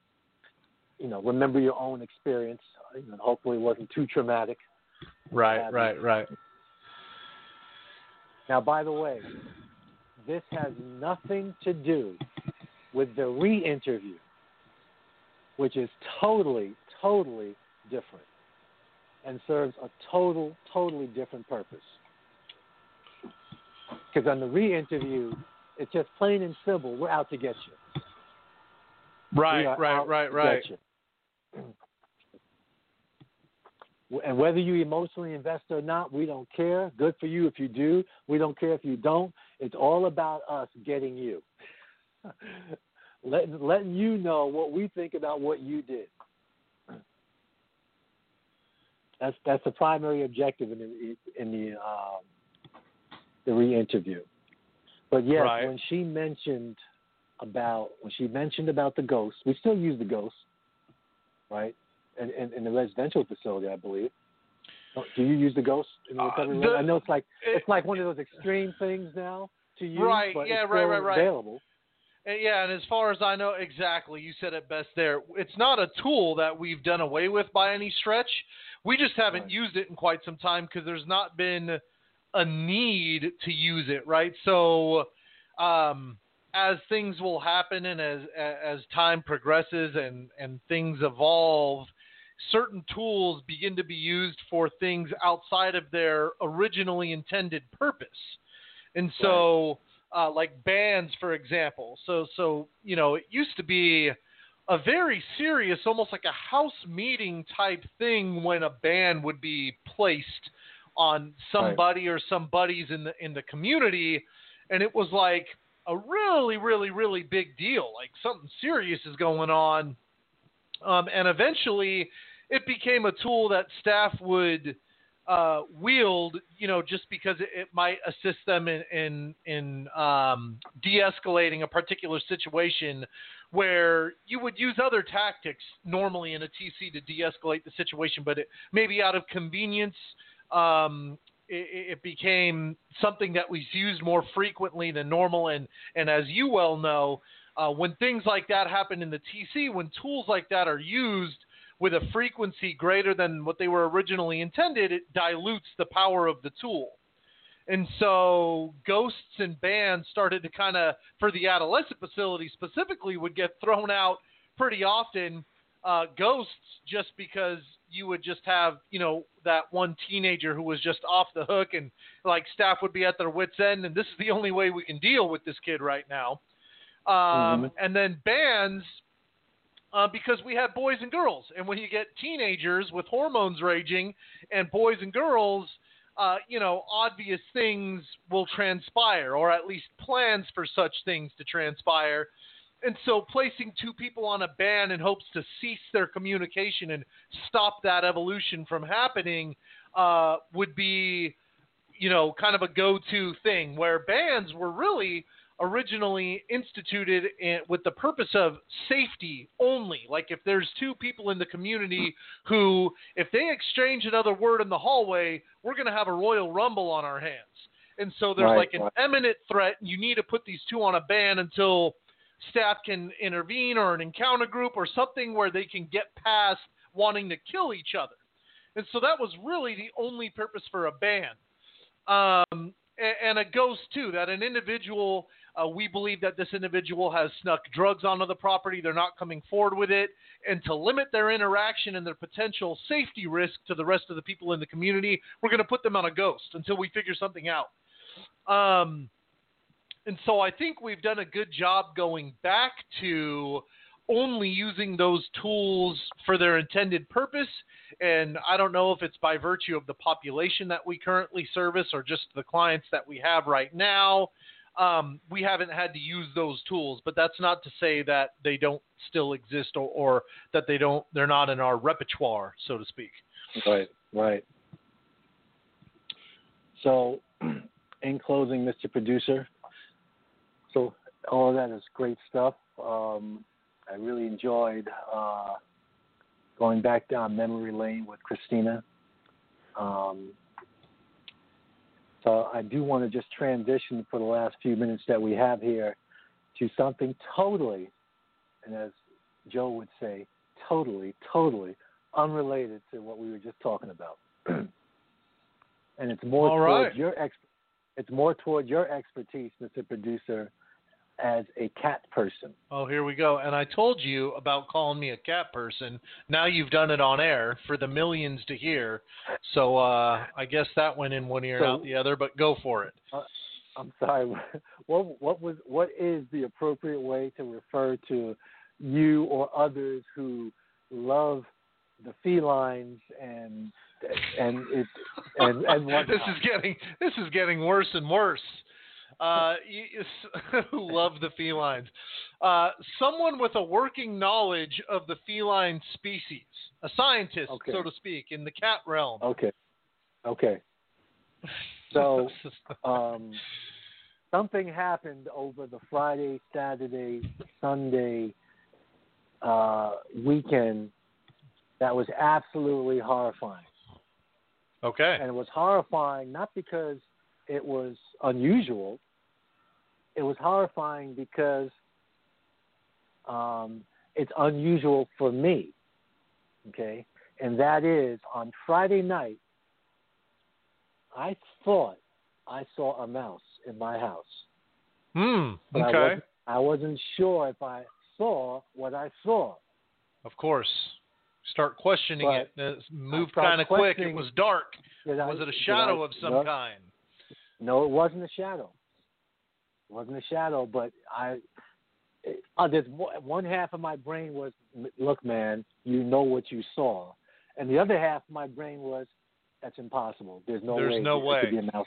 [0.98, 2.60] you know, remember your own experience.
[2.94, 4.58] You know, hopefully, it wasn't too traumatic.
[5.30, 5.70] Right, Yeah.
[5.70, 6.28] right, right.
[8.48, 9.20] Now, by the way,
[10.26, 12.16] this has nothing to do
[12.94, 14.16] with the re-interview,
[15.56, 15.88] which is
[16.20, 17.54] totally, totally
[17.90, 18.24] different,
[19.26, 21.78] and serves a total, totally different purpose.
[24.12, 25.32] Because on the re-interview,
[25.76, 26.96] it's just plain and simple.
[26.96, 28.02] We're out to get you.
[29.34, 30.64] Right, right, right, right.
[34.24, 36.90] And whether you emotionally invest or not, we don't care.
[36.96, 38.02] Good for you if you do.
[38.26, 39.34] We don't care if you don't.
[39.60, 41.42] It's all about us getting you.
[43.22, 46.06] letting, letting you know what we think about what you did.
[49.20, 52.20] That's that's the primary objective in the in the um,
[53.44, 54.20] the re-interview.
[55.10, 55.66] But yes, Right.
[55.66, 56.76] when she mentioned
[57.40, 60.38] about when she mentioned about the ghost, we still use the ghosts,
[61.50, 61.74] right?
[62.20, 64.10] In, in, in the residential facility, I believe.
[64.96, 66.76] Oh, Do you use the ghost in the Uh, the- room?
[66.76, 70.00] I know it's like it- it's like one of those extreme things now to use,
[70.00, 71.18] Right, but yeah, it's right, right, right.
[71.18, 71.62] available.
[72.26, 75.22] Uh, Yeah, and as far as I know, exactly, you said it best there.
[75.36, 78.30] It's not a tool that we've done away with by any stretch.
[78.84, 79.50] We just haven't Right.
[79.50, 81.80] used it in quite some time because there's not been
[82.34, 84.34] a need to use it, right?
[84.44, 85.08] So,
[85.58, 86.18] um,
[86.54, 91.86] as things will happen and as as time progresses and and things evolve,
[92.50, 98.08] certain tools begin to be used for things outside of their originally intended purpose.
[98.94, 99.78] And so,
[100.16, 101.98] uh, like bans, for example.
[102.06, 104.10] So, so you know, it used to be
[104.68, 109.76] a very serious, almost like a house meeting type thing when a ban would be
[109.86, 110.50] placed
[110.96, 114.24] on somebody or some buddies in the in the community,
[114.70, 115.46] and it was like
[115.88, 117.92] a really, really, really big deal.
[117.94, 119.96] Like something serious is going on,
[120.84, 122.10] um, and eventually
[122.50, 124.76] it became a tool that staff would
[125.26, 130.58] uh, wield, you know, just because it, it might assist them in in, in um,
[130.82, 133.04] de-escalating a particular situation
[133.50, 138.38] where you would use other tactics normally in a TC to de-escalate the situation, but
[138.38, 139.96] it maybe out of convenience.
[140.50, 141.18] Um,
[141.48, 146.48] it, it became something that was used more frequently than normal, and and as you
[146.48, 147.20] well know,
[147.56, 151.38] uh, when things like that happen in the TC, when tools like that are used
[151.80, 156.42] with a frequency greater than what they were originally intended, it dilutes the power of
[156.42, 156.90] the tool.
[157.68, 163.36] And so ghosts and bans started to kind of, for the adolescent facility specifically, would
[163.36, 164.16] get thrown out
[164.56, 165.44] pretty often.
[165.84, 166.52] Uh, ghosts,
[166.86, 171.28] just because you would just have, you know, that one teenager who was just off
[171.34, 171.90] the hook, and
[172.24, 174.84] like staff would be at their wits' end, and this is the only way we
[174.84, 176.40] can deal with this kid right now.
[177.06, 177.72] Um, Mhm.
[177.78, 178.84] And then bans,
[179.92, 181.50] uh, because we have boys and girls.
[181.56, 184.14] And when you get teenagers with hormones raging
[184.50, 185.70] and boys and girls,
[186.18, 191.44] uh, you know, obvious things will transpire, or at least plans for such things to
[191.44, 192.28] transpire.
[192.82, 197.04] And so placing two people on a ban in hopes to cease their communication and
[197.48, 199.56] stop that evolution from happening
[199.96, 201.34] uh, would be,
[201.98, 205.24] you know, kind of a go to thing where bans were really
[205.60, 208.58] originally instituted in, with the purpose of
[208.88, 210.02] safety only.
[210.08, 212.14] Like if there's two people in the community
[212.44, 216.52] who, if they exchange another word in the hallway, we're going to have a royal
[216.52, 217.34] rumble on our hands.
[217.98, 219.04] And so there's Right, like an right.
[219.04, 219.74] imminent threat.
[219.80, 221.96] And you need to put these two on a ban until
[222.50, 226.60] staff can intervene or an encounter group or something where they can get past
[226.94, 228.14] wanting to kill each other.
[228.76, 231.34] And so that was really the only purpose for a ban.
[232.06, 232.74] Um,
[233.24, 235.28] and a ghost too, that an individual
[235.58, 238.80] Uh, we believe that this individual has snuck drugs onto the property.
[238.80, 240.10] They're not coming forward with it.
[240.48, 244.22] And to limit their interaction and their potential safety risk to the rest of the
[244.22, 247.14] people in the community, we're going to put them on a ghost until we figure
[247.14, 247.70] something out.
[248.46, 249.10] Um,
[250.08, 253.62] and so I think we've done a good job going back to
[254.08, 257.48] only using those tools for their intended purpose.
[258.00, 261.88] And I don't know if it's by virtue of the population that we currently service
[261.92, 264.28] or just the clients that we have right now
[264.78, 268.56] um, we haven't had to use those tools, but that's not to say that they
[268.56, 272.84] don't still exist or, or that they don't they're not in our repertoire, so to
[272.84, 273.10] speak.
[273.66, 274.44] Right, right.
[276.84, 277.18] So,
[278.02, 278.90] in closing, Mr.
[278.90, 279.48] Producer,
[280.72, 280.94] so
[281.30, 282.54] all of that is great stuff.
[282.82, 283.44] Um,
[283.90, 285.54] I really enjoyed uh,
[286.58, 288.82] going back down memory lane with Christina.
[289.78, 290.30] Um,
[292.24, 295.60] so I do want to just transition for the last few minutes that we have
[295.62, 295.96] here
[296.58, 297.90] to something totally,
[298.66, 298.90] and as
[299.48, 300.26] Joe would say,
[300.68, 301.76] totally, totally
[302.16, 304.18] unrelated to what we were just talking about.
[304.48, 306.96] and it's more All towards right.
[306.96, 307.36] your ex-
[307.96, 309.86] it's more toward your expertise, Mr.
[309.86, 310.50] Producer,
[311.22, 312.52] as a cat person.
[312.70, 313.38] Oh, here we go.
[313.38, 315.98] And I told you about calling me a cat person.
[316.28, 319.02] Now you've done it on air for the millions to hear.
[319.54, 322.56] So uh, I guess that went in one ear and out the other, but go
[322.62, 322.94] for it.
[323.76, 324.32] I'm sorry.
[324.86, 328.34] What what was what is the appropriate way to refer to
[328.80, 330.50] you or others who
[330.90, 331.44] love
[332.06, 333.70] the felines and
[334.38, 334.86] and it
[335.38, 336.06] and and whatnot?
[336.06, 338.40] this is getting this is getting worse and worse.
[339.20, 341.88] Uh, you- you- who love the felines?
[342.40, 346.46] Uh, someone with a working knowledge of the feline species,
[346.82, 347.72] a scientist, Okay.
[347.72, 349.20] so to speak, in the cat realm.
[349.22, 349.50] Okay.
[350.24, 350.60] Okay.
[351.92, 352.28] So
[352.84, 353.32] um,
[354.30, 357.22] something happened over the Friday, Saturday,
[357.60, 358.34] Sunday
[359.42, 359.92] uh,
[360.24, 360.90] weekend
[361.80, 363.64] that was absolutely horrifying.
[364.82, 365.16] okay.
[365.20, 366.98] And it was horrifying not because
[367.46, 368.98] it was unusual.
[370.18, 371.70] It was horrifying because
[373.28, 373.82] um,
[374.16, 375.70] it's unusual for me.
[376.70, 377.06] Okay?
[377.40, 379.38] And that is on Friday night,
[381.16, 381.98] I thought
[382.48, 384.24] I saw a mouse in my house.
[385.14, 385.52] Hmm.
[385.72, 385.98] But I Okay.
[385.98, 387.84] wasn't, I wasn't sure if I
[388.16, 389.54] saw what I saw.
[390.24, 390.68] Of course.
[391.52, 392.78] Start questioning But it.
[392.78, 393.98] Uh, Move kind of quick.
[394.00, 394.74] It was dark.
[395.06, 396.80] Did I- Was it a shadow I- of some no, kind?
[397.60, 398.68] No, it wasn't a shadow.
[399.88, 401.38] It wasn't a shadow, but I.
[402.58, 404.52] Uh, there's one half of my brain was,
[404.98, 407.12] look, man, you know what you saw,
[407.56, 409.06] and the other half of my brain was,
[409.62, 410.42] that's impossible.
[410.46, 411.00] There's no There's way.
[411.00, 411.40] no way.
[411.42, 411.86] Could be a mouse.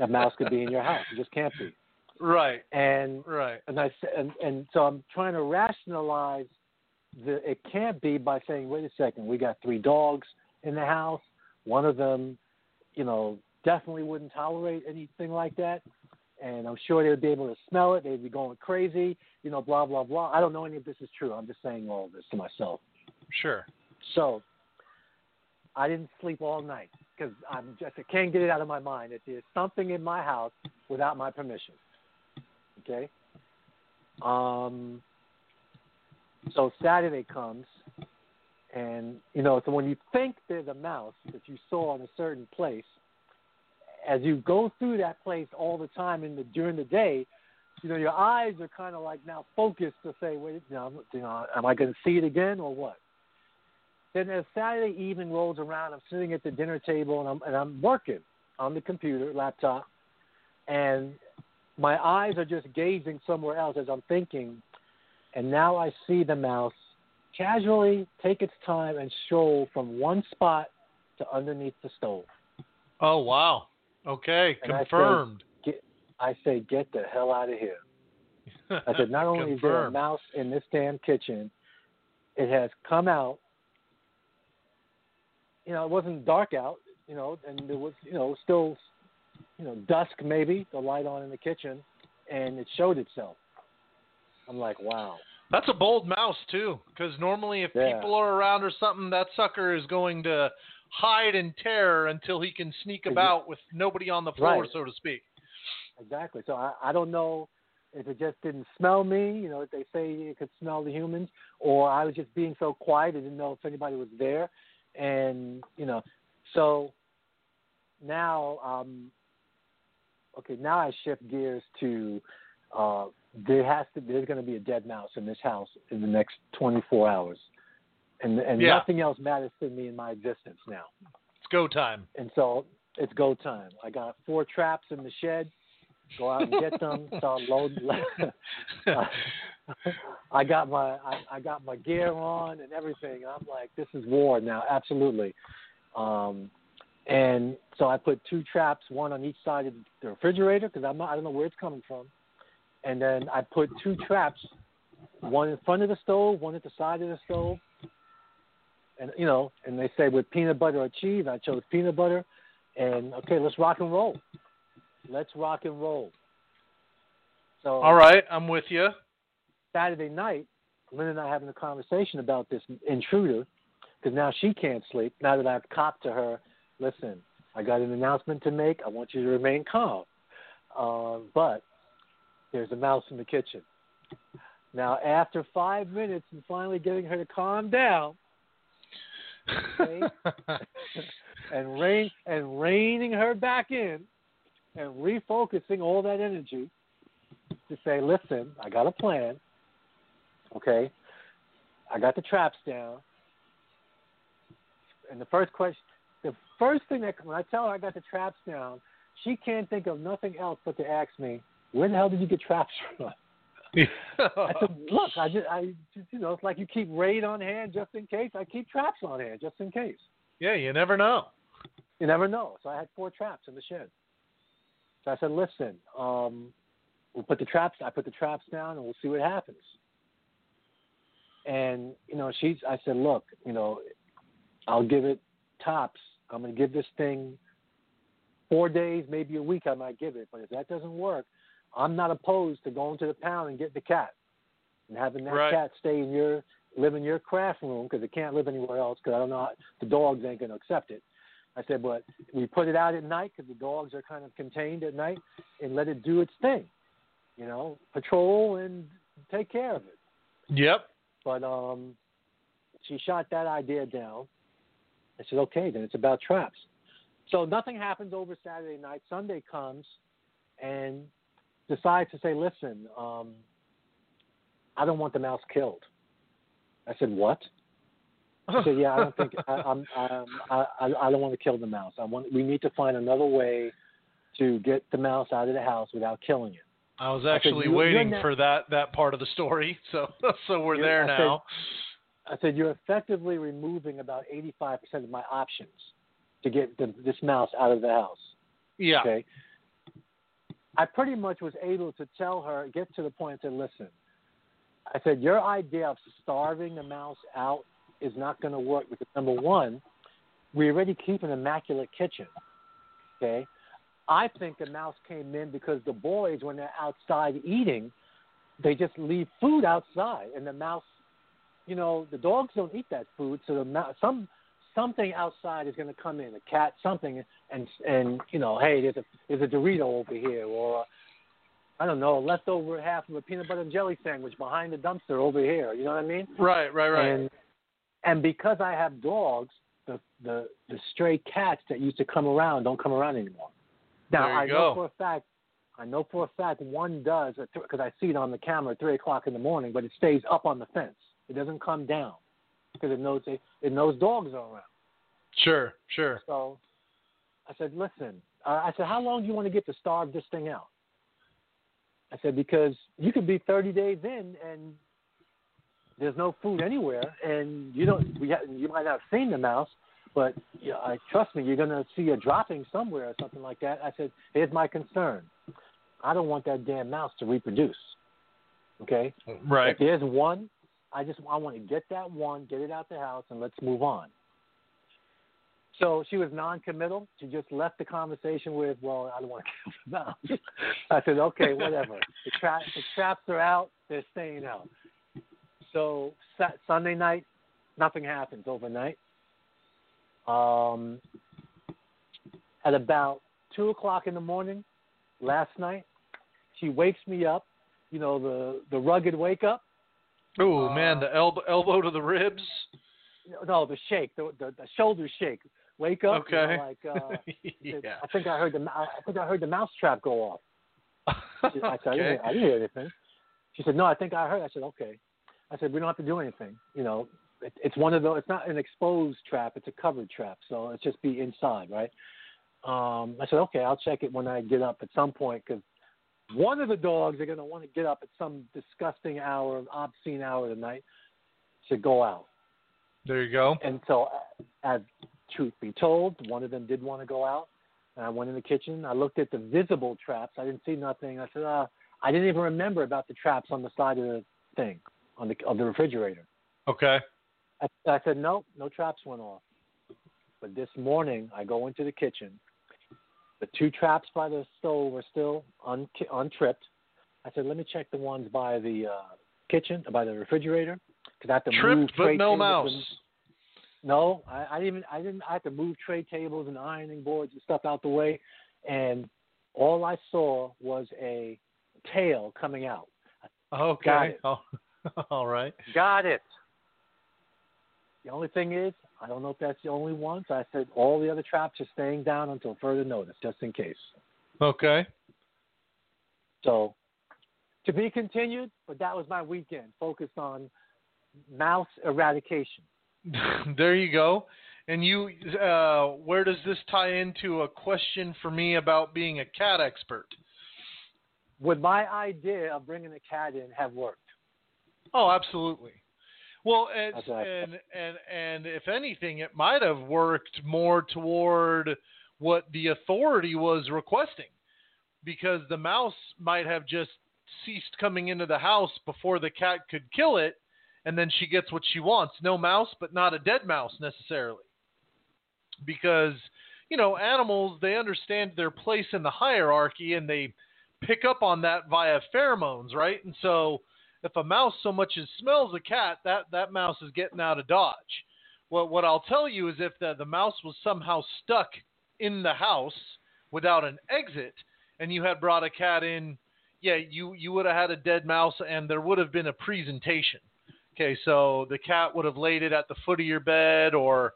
[0.00, 1.04] A mouse could be in your house.
[1.12, 1.74] It just can't be.
[2.20, 2.62] Right.
[2.72, 3.60] And Right.
[3.66, 6.46] and I and and so I'm trying to rationalize
[7.24, 10.26] the it can't be by saying, wait a second, we got three dogs
[10.62, 11.20] in the house.
[11.64, 12.38] One of them,
[12.94, 15.82] you know, definitely wouldn't tolerate anything like that,
[16.42, 18.04] and I'm sure they would be able to smell it.
[18.04, 20.30] They'd be going crazy, you know, blah blah blah.
[20.32, 21.32] I don't know any of this is true.
[21.32, 22.80] I'm just saying all of this to myself.
[23.40, 23.64] Sure.
[24.14, 24.42] So
[25.76, 28.80] I didn't sleep all night because I'm just I can't get it out of my
[28.80, 30.52] mind that there's something in my house
[30.88, 31.74] without my permission.
[32.80, 33.08] Okay.
[34.20, 35.00] Um.
[36.56, 37.66] So Saturday comes,
[38.74, 42.08] and you know, so when you think there's a mouse that you saw in a
[42.16, 42.84] certain place,
[44.08, 47.26] as you go through that place all the time in the during the day,
[47.82, 50.92] you know, your eyes are kind of like now focused to say, wait, you know,
[51.12, 52.96] you know am I going to see it again or what?
[54.14, 57.56] Then as Saturday evening rolls around, I'm sitting at the dinner table and I'm and
[57.56, 58.20] I'm working
[58.58, 59.86] on the computer, laptop,
[60.68, 61.14] and
[61.78, 64.62] my eyes are just gazing somewhere else as I'm thinking,
[65.34, 66.74] and now I see the mouse
[67.36, 70.66] casually take its time and stroll from one spot
[71.18, 72.24] to underneath the stove.
[73.00, 73.66] Oh wow.
[74.06, 74.58] Okay.
[74.62, 75.44] And I say- Confirmed.
[75.64, 75.82] Get,
[76.20, 77.78] I say, get the hell out of here.
[78.70, 81.50] I said, not only is there a mouse in this damn kitchen,
[82.36, 83.38] it has come out.
[85.66, 86.76] You know, it wasn't dark out,
[87.06, 88.76] you know, and there was, you know, still,
[89.58, 91.78] you know, dusk maybe, the light on in the kitchen,
[92.30, 93.36] and it showed itself.
[94.48, 95.16] I'm like, wow.
[95.52, 97.94] That's a bold mouse too, because normally if Yeah.
[97.94, 100.50] people are around or something, that sucker is going to
[100.92, 104.70] hide in terror until he can sneak about with nobody on the floor, Right.
[104.72, 105.22] so to speak.
[106.00, 106.42] Exactly.
[106.46, 107.48] So I, I don't know
[107.94, 110.90] if it just didn't smell me, you know, if they say it could smell the
[110.90, 111.28] humans,
[111.60, 114.50] or I was just being so quiet, I didn't know if anybody was there.
[114.94, 116.02] And, you know,
[116.54, 116.92] so
[118.06, 119.10] now, um,
[120.38, 122.20] okay, now I shift gears to
[122.76, 123.06] uh,
[123.46, 126.06] there has to there's going to be a dead mouse in this house in the
[126.06, 127.38] next 24 hours,
[128.22, 128.78] and and Yeah.
[128.78, 130.84] nothing else matters to me in my existence now.
[131.00, 132.06] It's go time.
[132.16, 132.64] And so
[132.98, 133.70] it's go time.
[133.82, 135.50] I got four traps in the shed.
[136.18, 137.08] Go out and get them.
[137.18, 137.88] Start loading.
[140.32, 143.22] I got my I, I got my gear on and everything.
[143.26, 144.62] I'm like, this is war now.
[144.68, 145.34] Absolutely.
[145.96, 146.50] Um,
[147.06, 150.98] and so I put two traps, one on each side of the refrigerator because I'm
[150.98, 152.06] not, I don't know where it's coming from.
[152.84, 154.40] And then I put two traps,
[155.20, 157.58] one in front of the stove, one at the side of the stove.
[159.02, 162.24] And you know, and they say with peanut butter or cheese, I chose peanut butter.
[162.76, 164.16] And okay, let's rock and roll.
[165.08, 166.12] Let's rock and roll.
[167.64, 168.88] So All right, I'm with you.
[169.72, 170.46] Saturday night,
[170.92, 173.44] Lynn and I having a conversation about this intruder
[174.00, 175.12] because now she can't sleep.
[175.20, 176.40] Now that I've copped to her,
[176.78, 177.20] listen,
[177.56, 178.80] I got an announcement to make.
[178.86, 180.04] I want you to remain calm.
[180.78, 181.62] Uh, but
[182.52, 183.62] there's a mouse in the kitchen.
[184.72, 188.14] Now, after five minutes and finally getting her to calm down
[189.80, 190.00] Okay.
[191.52, 194.00] and rein and reining her back in
[194.76, 196.68] and refocusing all that energy
[197.68, 199.38] to say, listen, I got a plan.
[200.56, 200.90] Okay,
[201.92, 202.98] I got the traps down.
[205.10, 205.82] And the first question,
[206.22, 208.80] the first thing that when I tell her I got the traps down,
[209.24, 211.42] she can't think of nothing else but to ask me,
[211.72, 213.12] where the hell did you get traps from?
[214.18, 217.40] I said, look, I just, I just, you know, it's like you keep raid on
[217.40, 218.30] hand just in case.
[218.34, 219.96] I keep traps on hand just in case.
[220.40, 221.28] yeah, you never know.
[221.98, 222.56] You never know.
[222.62, 223.88] So I had four traps in the shed.
[225.04, 226.52] So I said, listen, um,
[227.14, 227.78] we'll put the traps.
[227.84, 229.56] I put the traps down, and we'll see what happens.
[231.46, 232.56] And you know, she's.
[232.68, 233.80] I said, look, you know,
[234.68, 235.20] I'll give it
[235.64, 236.00] tops.
[236.30, 237.36] I'm going to give this thing
[238.48, 239.62] four days, maybe a week.
[239.66, 241.26] I might give it, but if that doesn't work,
[241.76, 244.14] I'm not opposed to going to the pound and getting the cat
[244.88, 245.52] and having that Right.
[245.52, 246.44] cat stay in your
[246.76, 249.40] live in your craft room because it can't live anywhere else because I don't know
[249.40, 249.50] how,
[249.80, 251.02] the dogs ain't going to accept it.
[251.54, 254.34] I said, but we put it out at night because the dogs are kind of
[254.36, 255.18] contained at night
[255.60, 256.64] and let it do its thing,
[257.36, 258.88] you know, patrol and
[259.30, 259.98] take care of it.
[260.48, 260.86] Yep.
[261.24, 261.94] But um,
[262.88, 264.26] she shot that idea down.
[265.20, 266.56] I said, okay, then it's about traps.
[267.28, 269.02] So nothing happens over Saturday night.
[269.10, 269.84] Sunday comes
[270.62, 271.02] and
[271.68, 273.28] decides to say, listen, um,
[274.76, 275.82] I don't want the mouse killed.
[276.88, 277.38] I said, what?
[278.50, 281.42] She said, yeah, I don't think I, I'm, I'm, I, I, I don't want to
[281.42, 281.92] kill the mouse.
[281.98, 282.32] I want.
[282.32, 283.70] We need to find another way
[284.38, 286.60] to get the mouse out of the house without killing it.
[286.98, 290.08] I was actually "You- you're waiting not- for that that part of the story, so
[290.46, 291.42] so we're there I said- now.
[292.24, 295.68] I said, you're effectively removing about 85% of my options
[296.44, 298.16] to get the, this mouse out of the house.
[298.78, 299.00] Yeah.
[299.00, 299.24] Okay.
[300.76, 303.88] I pretty much was able to tell her, get to the point and say, listen,
[304.94, 307.64] I said, your idea of starving the mouse out
[308.00, 309.80] is not going to work because number one,
[310.54, 312.26] we already keep an immaculate kitchen.
[313.16, 313.46] Okay.
[314.08, 317.92] I think the mouse came in because the boys, when they're outside eating,
[318.62, 320.82] they just leave food outside, and the mouse,
[321.66, 324.28] you know, the dogs don't eat that food, so the mouse, some
[324.74, 328.80] something outside is going to come in, a cat, something, and and you know, hey,
[328.80, 330.84] there's a there's a Dorito over here, or
[331.80, 334.76] I don't know, a leftover half of a peanut butter and jelly sandwich behind the
[334.76, 335.72] dumpster over here.
[335.72, 336.28] You know what I mean?
[336.38, 337.08] Right, right, right.
[337.08, 337.30] And
[338.04, 339.50] and because I have dogs,
[339.86, 343.48] the the the stray cats that used to come around don't come around anymore.
[344.10, 344.52] Now There you I go.
[344.52, 345.24] know for a fact,
[345.78, 348.78] I know for a fact one does because I see it on the camera at
[348.78, 350.94] three o'clock in the morning, but it stays up on the fence.
[351.28, 352.14] It doesn't come down
[352.72, 354.62] because it knows it, it knows dogs are around.
[355.44, 356.20] Sure, sure.
[356.26, 356.58] So
[357.48, 360.12] I said, listen, uh, I said, how long do you want to get to starve
[360.12, 360.66] this thing out?
[362.12, 364.74] I said, because you could be 30 days in and
[365.98, 369.38] there's no food anywhere, and you don't, we ha- you might not have seen the
[369.38, 369.68] mouse,
[370.14, 373.60] but yeah, I trust me, you're going to see a dropping somewhere or something like
[373.60, 373.80] that.
[373.84, 375.22] I said, here's my concern.
[376.02, 377.76] I don't want that damn mouse to reproduce.
[378.82, 379.14] Okay?
[379.46, 379.70] Right.
[379.70, 380.50] If there's one,
[380.94, 383.54] I just I want to get that one, get it out the house, and let's
[383.62, 384.08] move on.
[385.80, 387.08] So she was non-committal.
[387.18, 390.40] She just left the conversation with, "Well, I don't want to the mouse."
[390.90, 391.98] I said, "Okay, whatever.
[392.24, 393.70] The, tra- the traps are out.
[393.88, 394.68] They're staying out."
[395.72, 397.24] So sa- Sunday night,
[397.78, 398.98] nothing happens overnight.
[400.28, 401.00] Um,
[402.64, 403.20] at about
[403.56, 404.62] two o'clock in the morning,
[405.20, 405.84] last night,
[406.60, 407.44] she wakes me up.
[407.90, 409.62] You know the the rugged wake up.
[410.38, 412.42] Oh Uh, man, the elbow elbow to the ribs.
[413.46, 415.40] No, the shake, the the, the shoulder shake.
[415.78, 416.24] Wake up.
[416.30, 416.58] you know, Okay.
[416.58, 417.16] like uh,
[417.60, 417.96] yeah.
[418.02, 420.40] I think I heard the I think I heard the mouse trap go off.
[421.52, 422.90] She- I said, I, didn't, I didn't hear anything.
[423.54, 424.42] She said, no, I think I heard.
[424.42, 424.98] I said, okay.
[425.50, 426.56] I said, we don't have to do anything.
[426.74, 427.08] You know,
[427.42, 428.18] it, it's one of those.
[428.18, 429.52] It's not an exposed trap.
[429.56, 430.38] It's a covered trap.
[430.48, 431.90] So it's just be inside, right?
[432.64, 435.62] Um, I said, okay, I'll check it when I get up at some point because
[436.34, 439.62] one of the dogs are going to want to get up at some disgusting hour,
[439.72, 440.84] obscene hour of the night
[441.68, 442.26] to go out.
[443.06, 443.56] There you go.
[443.64, 444.08] And so,
[444.64, 444.80] as
[445.34, 447.48] truth be told, one of them did want to go out.
[447.96, 448.84] And I went in the kitchen.
[448.84, 450.34] I looked at the visible traps.
[450.38, 451.20] I didn't see nothing.
[451.20, 451.66] I said, uh,
[452.02, 454.24] I didn't even remember about the traps on the side of the
[454.56, 454.80] thing,
[455.18, 456.26] on the of the refrigerator.
[456.68, 456.98] Okay.
[457.60, 459.42] I, I said, nope, no traps went off.
[460.40, 462.38] But this morning, I go into the kitchen.
[463.42, 466.62] The two traps by the stove were still un, untripped.
[467.24, 469.16] I said, let me check the ones by the uh,
[469.50, 470.78] kitchen, by the refrigerator,
[471.18, 472.70] because I have to move Tripped, but no mouse.
[472.72, 472.84] and-
[473.82, 474.84] no, I, I didn't.
[474.92, 475.22] I didn't.
[475.28, 478.20] I had to move tray tables and ironing boards and stuff out the way,
[478.68, 479.10] and
[479.54, 481.36] all I saw was a
[481.92, 482.86] tail coming out.
[483.52, 483.84] Okay.
[483.84, 484.20] Got it.
[484.22, 484.38] Oh,
[485.10, 485.52] all right.
[485.74, 486.22] Got it.
[488.04, 488.72] The only thing is,
[489.02, 490.24] I don't know if that's the only one.
[490.28, 493.52] So I said all the other traps are staying down until further notice, just in
[493.52, 493.76] case.
[494.40, 494.86] Okay.
[496.44, 496.74] So
[497.66, 500.48] to be continued, but that was my weekend focused on
[501.36, 502.64] mouse eradication.
[503.56, 504.26] there you go.
[504.68, 505.10] And you,
[505.40, 510.06] uh, where does this tie into a question for me about being a cat expert?
[511.40, 513.98] Would my idea of bringing a cat in have worked?
[514.94, 515.72] Oh, absolutely.
[516.44, 520.82] Well, it's, That's what I- and and and if anything, it might have worked more
[520.82, 521.76] toward
[522.18, 524.30] what the authority was requesting,
[525.04, 526.90] because the mouse might have just
[527.46, 530.36] ceased coming into the house before the cat could kill it,
[530.84, 532.14] and then she gets what she wants.
[532.22, 534.44] No mouse, but not a dead mouse necessarily,
[535.64, 536.14] because
[536.70, 540.34] you know animals they understand their place in the hierarchy and they
[540.82, 543.04] pick up on that via pheromones, right?
[543.04, 543.62] And so
[544.02, 547.38] if a mouse so much as smells a cat, that, that mouse is getting out
[547.38, 547.76] of dodge.
[548.50, 551.50] Well, what I'll tell you is if the, the mouse was somehow stuck
[552.00, 552.72] in the house
[553.30, 554.34] without an exit
[554.80, 556.18] and you had brought a cat in,
[556.60, 559.32] yeah, you, you would have had a dead mouse and there would have been a
[559.32, 560.20] presentation.
[560.74, 564.14] Okay, so the cat would have laid it at the foot of your bed or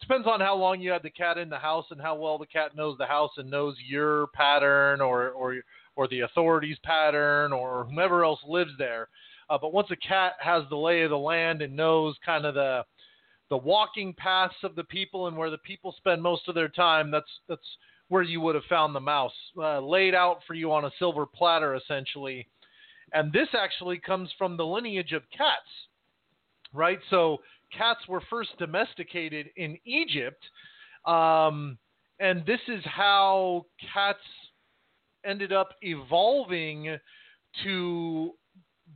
[0.00, 2.46] depends on how long you had the cat in the house and how well the
[2.46, 5.56] cat knows the house and knows your pattern or, or
[5.96, 9.08] or the authorities pattern or whomever else lives there.
[9.50, 12.54] Uh, but once a cat has the lay of the land and knows kind of
[12.54, 12.84] the
[13.50, 17.10] the walking paths of the people and where the people spend most of their time,
[17.10, 17.76] that's that's
[18.08, 21.26] where you would have found the mouse uh, laid out for you on a silver
[21.26, 22.46] platter, essentially.
[23.12, 25.68] And this actually comes from the lineage of cats,
[26.72, 26.98] right?
[27.10, 27.38] So
[27.76, 30.42] cats were first domesticated in Egypt,
[31.06, 31.78] um,
[32.18, 34.18] and this is how cats
[35.24, 36.96] ended up evolving
[37.62, 38.34] to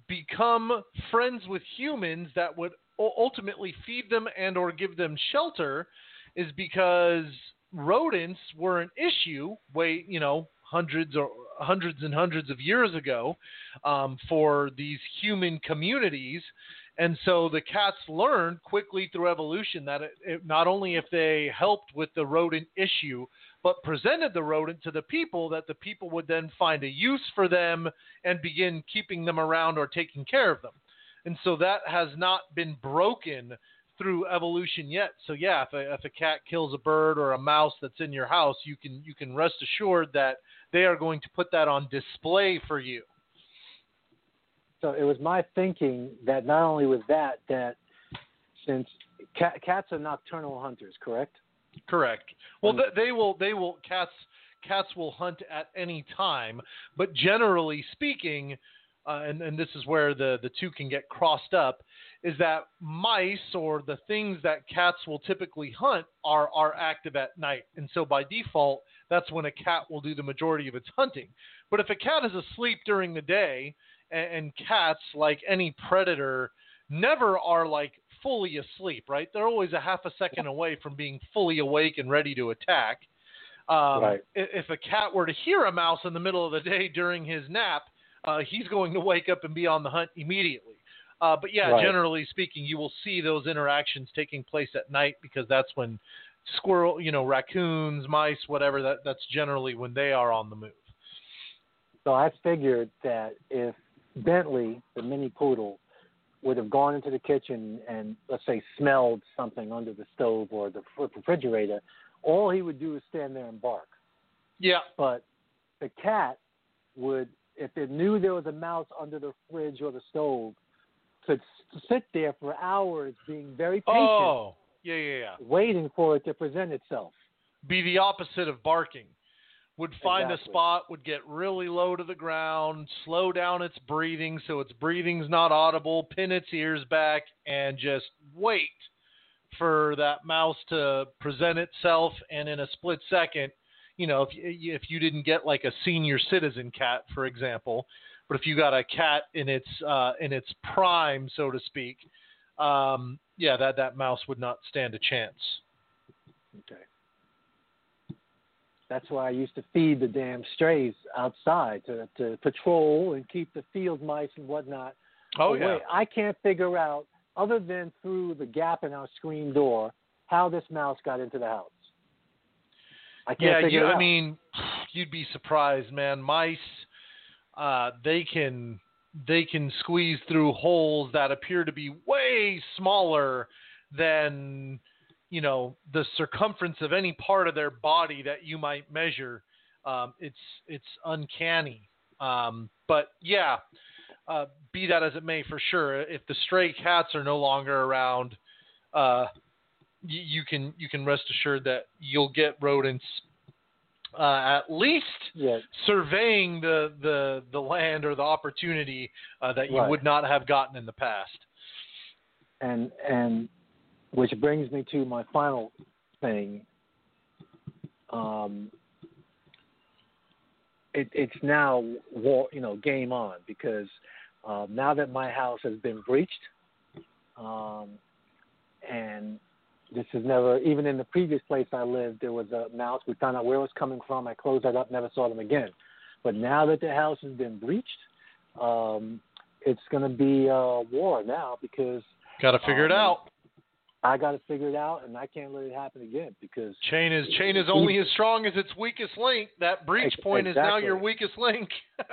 [0.09, 5.87] become friends with humans that would ultimately feed them and or give them shelter
[6.35, 7.27] is because
[7.73, 13.37] rodents were an issue way you know hundreds or hundreds and hundreds of years ago
[13.85, 16.43] um, for these human communities.
[16.99, 21.51] And so the cats learned quickly through evolution that it, it, not only if they
[21.57, 23.27] helped with the rodent issue
[23.63, 27.21] but presented the rodent to the people that the people would then find a use
[27.35, 27.89] for them
[28.25, 30.73] and begin keeping them around or taking care of them.
[31.25, 33.57] And so that has not been broken
[33.99, 35.11] through evolution yet.
[35.27, 38.13] So yeah, if a, if a cat kills a bird or a mouse that's in
[38.13, 40.37] your house, you can you can rest assured that
[40.73, 43.03] they are going to put that on display for you.
[44.81, 47.77] So it was my thinking that not only was that that
[48.65, 48.87] since
[49.37, 51.37] cat, cats are nocturnal hunters, correct?
[51.89, 52.25] Correct.
[52.63, 53.37] Well, th- they will.
[53.39, 53.79] They will.
[53.87, 54.11] Cats.
[54.67, 56.61] Cats will hunt at any time,
[56.97, 58.57] but generally speaking,
[59.07, 61.79] uh, and, and this is where the the two can get crossed up,
[62.25, 67.39] is that mice or the things that cats will typically hunt are are active at
[67.39, 70.89] night, and so by default, that's when a cat will do the majority of its
[70.97, 71.29] hunting.
[71.71, 73.77] But if a cat is asleep during the day,
[74.11, 76.51] and, and cats, like any predator,
[76.91, 77.93] never are like
[78.29, 79.31] fully asleep, right?
[79.33, 83.01] They're always a half a second away from being fully awake and ready to attack.
[83.71, 84.21] Um, Right.
[84.35, 87.25] If a cat were to hear a mouse in the middle of the day during
[87.25, 87.85] his nap,
[88.25, 90.75] uh, he's going to wake up and be on the hunt immediately.
[91.23, 91.83] Uh, but yeah, Right.
[91.83, 95.99] generally speaking, you will see those interactions taking place at night because that's when
[96.57, 98.83] squirrel, you know, raccoons, mice, whatever.
[98.83, 100.73] That that's generally when they are on the move.
[102.05, 103.75] So I figured that if
[104.17, 105.79] Bentley, the mini poodle,
[106.43, 110.71] would have gone into the kitchen and let's say smelled something under the stove or
[110.71, 111.81] the refrigerator,
[112.23, 113.89] all he would do is stand there and bark.
[114.59, 114.79] Yeah.
[114.97, 115.25] But
[115.81, 116.39] the cat
[116.97, 120.55] would, if it knew there was a mouse under the fridge or the stove,
[121.27, 121.41] could
[121.89, 125.35] sit there for hours, being very patient, Oh, yeah, yeah, yeah.
[125.41, 127.13] waiting for it to present itself.
[127.67, 129.05] Be the opposite of barking.
[129.79, 134.41] Would find a spot, would get really low to the ground, slow down its breathing
[134.47, 138.69] so its breathing's not audible, pin its ears back, and just wait
[139.57, 142.13] for that mouse to present itself.
[142.29, 143.53] And in a split second,
[143.99, 147.87] you know, if you, if you didn't get like a senior citizen cat, for example,
[148.29, 151.99] but if you got a cat in its uh, in its prime, so to speak,
[152.59, 155.39] um, yeah, that that mouse would not stand a chance.
[156.59, 156.83] Okay.
[158.89, 163.53] That's why I used to feed the damn strays outside to, to patrol and keep
[163.53, 164.95] the field mice and whatnot
[165.39, 165.61] Oh away.
[165.61, 165.79] yeah.
[165.93, 167.05] I can't figure out,
[167.37, 169.93] other than through the gap in our screen door,
[170.27, 171.71] how this mouse got into the house.
[173.27, 173.97] I can't Yeah, figure you, it out.
[173.97, 174.39] I mean,
[174.93, 176.23] you'd be surprised, man.
[176.23, 176.57] Mice,
[177.57, 178.81] uh, they can
[179.27, 183.49] they can squeeze through holes that appear to be way smaller
[183.97, 184.79] than
[185.31, 189.43] you know the circumference of any part of their body that you might measure.
[189.85, 190.37] Um, it's
[190.67, 191.89] it's uncanny.
[192.21, 193.59] Um, but yeah,
[194.27, 197.83] uh, be that as it may, for sure, if the stray cats are no longer
[197.83, 198.37] around,
[198.93, 199.27] uh,
[200.03, 203.05] you, you can you can rest assured that you'll get rodents
[204.19, 209.11] uh, at least yeah, surveying the, the, the land or the opportunity
[209.43, 209.89] uh, that you Right.
[209.89, 211.39] would not have gotten in the past.
[212.61, 213.49] and and
[214.13, 215.73] which brings me to my final
[216.21, 216.63] thing.
[218.11, 218.71] Um,
[220.95, 223.87] it, it's now war, you know, game on because
[224.47, 226.33] uh, now that my house has been breached,
[227.37, 227.89] um,
[228.91, 229.39] and
[229.95, 233.03] this is never even in the previous place I lived, there was a mouse.
[233.07, 234.27] We found out where it was coming from.
[234.27, 235.69] I closed that up, never saw them again.
[236.25, 237.87] But now that the house has been breached,
[238.61, 239.21] um,
[239.63, 242.03] it's going to be uh, war now because
[242.41, 243.31] Got to figure it Um, out.
[244.03, 247.13] I got to figure it out, and I can't let it happen again because Chain
[247.13, 249.51] is chain is only as strong as its weakest link.
[249.59, 251.69] That breach point is now your weakest link.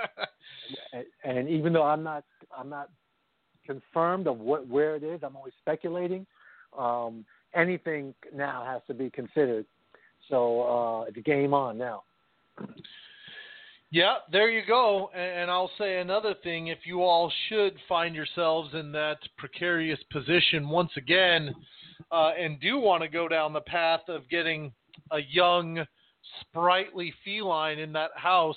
[0.92, 2.24] and, and even though I'm not
[2.56, 2.90] I'm not
[3.64, 6.26] confirmed of what where it is, I'm only speculating.
[6.76, 9.64] Um, anything now has to be considered.
[10.28, 12.02] So uh, it's game on now.
[13.92, 15.10] Yeah, there you go.
[15.14, 20.00] And and I'll say another thing: if you all should find yourselves in that precarious
[20.10, 21.54] position once again,
[22.10, 24.72] uh, and do want to go down the path of getting
[25.12, 25.84] a young,
[26.40, 28.56] sprightly feline in that house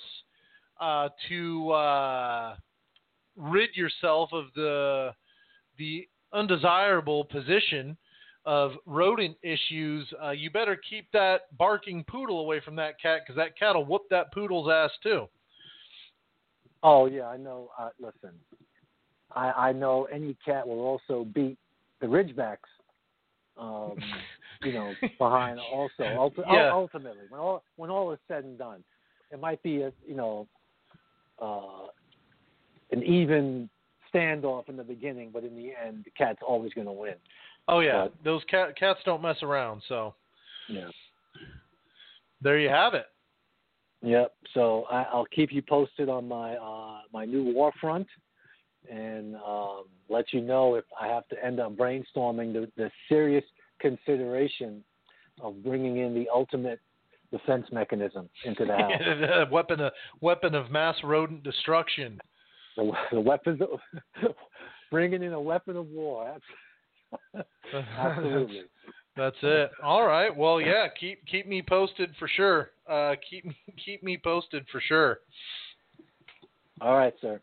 [0.79, 2.55] uh, to uh,
[3.35, 5.11] rid yourself of the
[5.77, 7.97] the undesirable position
[8.45, 13.35] of rodent issues, uh, you better keep that barking poodle away from that cat because
[13.35, 15.27] that cat will whoop that poodle's ass too.
[16.81, 17.69] Oh yeah, I know.
[17.77, 18.35] Uh, listen,
[19.35, 21.57] I, I know any cat will also beat
[21.99, 22.57] the Ridgebacks.
[23.59, 23.97] Um,
[24.63, 26.03] you know, behind also.
[26.03, 26.71] Ulti- Yeah.
[26.71, 28.83] Ultimately, when all when all is said and done,
[29.31, 30.47] it might be a you know
[31.41, 31.87] uh,
[32.91, 33.69] an even
[34.13, 37.15] standoff in the beginning, but in the end, the cat's always going to win.
[37.67, 39.81] Oh yeah, But- those cat cats don't mess around.
[39.87, 40.15] So
[40.67, 40.89] Yeah.
[42.41, 43.05] there you have it.
[44.01, 44.33] Yep.
[44.53, 48.07] So I, I'll keep you posted on my uh, my new war front,
[48.91, 53.43] and um, let you know if I have to end up brainstorming the, the serious
[53.79, 54.83] consideration
[55.41, 56.79] of bringing in the ultimate
[57.31, 59.47] defense mechanism into the house.
[59.51, 62.19] Weapon of weapon of mass rodent destruction.
[62.75, 64.31] the, the weapons, of,
[64.91, 66.35] bringing in a weapon of war.
[67.35, 67.45] Abs-
[67.97, 68.63] Absolutely.
[69.15, 69.71] That's it.
[69.83, 70.35] All right.
[70.35, 70.87] Well, yeah.
[70.99, 72.71] Keep keep me posted for sure.
[72.89, 73.45] Uh, keep
[73.83, 75.19] keep me posted for sure.
[76.81, 77.41] All right, sir.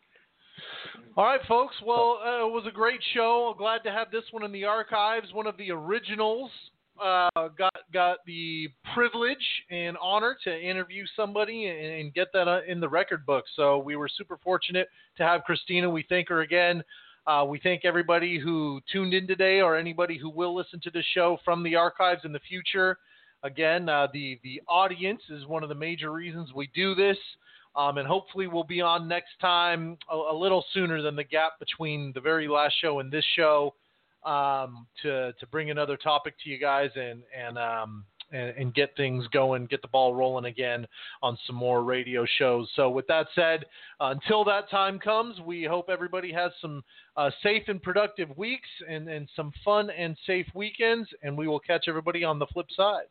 [1.15, 1.75] All right, folks.
[1.83, 3.55] Well, uh, it was a great show.
[3.57, 5.27] Glad to have this one in the archives.
[5.33, 6.51] One of the originals.
[6.99, 9.37] Uh, got got the privilege
[9.69, 13.45] and honor to interview somebody and, and get that uh, in the record book.
[13.55, 15.87] So we were super fortunate to have Christina.
[15.87, 16.83] We thank her again.
[17.27, 21.03] Uh, we thank everybody who tuned in today or anybody who will listen to the
[21.13, 22.97] show from the archives in the future.
[23.43, 27.17] Again, uh, the the audience is one of the major reasons we do this.
[27.77, 31.59] Um, and hopefully we'll be on next time a, a little sooner than the gap
[31.59, 33.75] between the very last show and this show
[34.25, 38.95] um, to to bring another topic to you guys and and um, and, and get
[38.97, 40.85] things going, get the ball rolling again
[41.21, 42.69] on some more radio shows.
[42.75, 43.65] So with that said,
[44.01, 46.83] uh, until that time comes, we hope everybody has some
[47.15, 51.59] uh, safe and productive weeks and, and some fun and safe weekends, and we will
[51.59, 53.05] catch everybody on the flip side.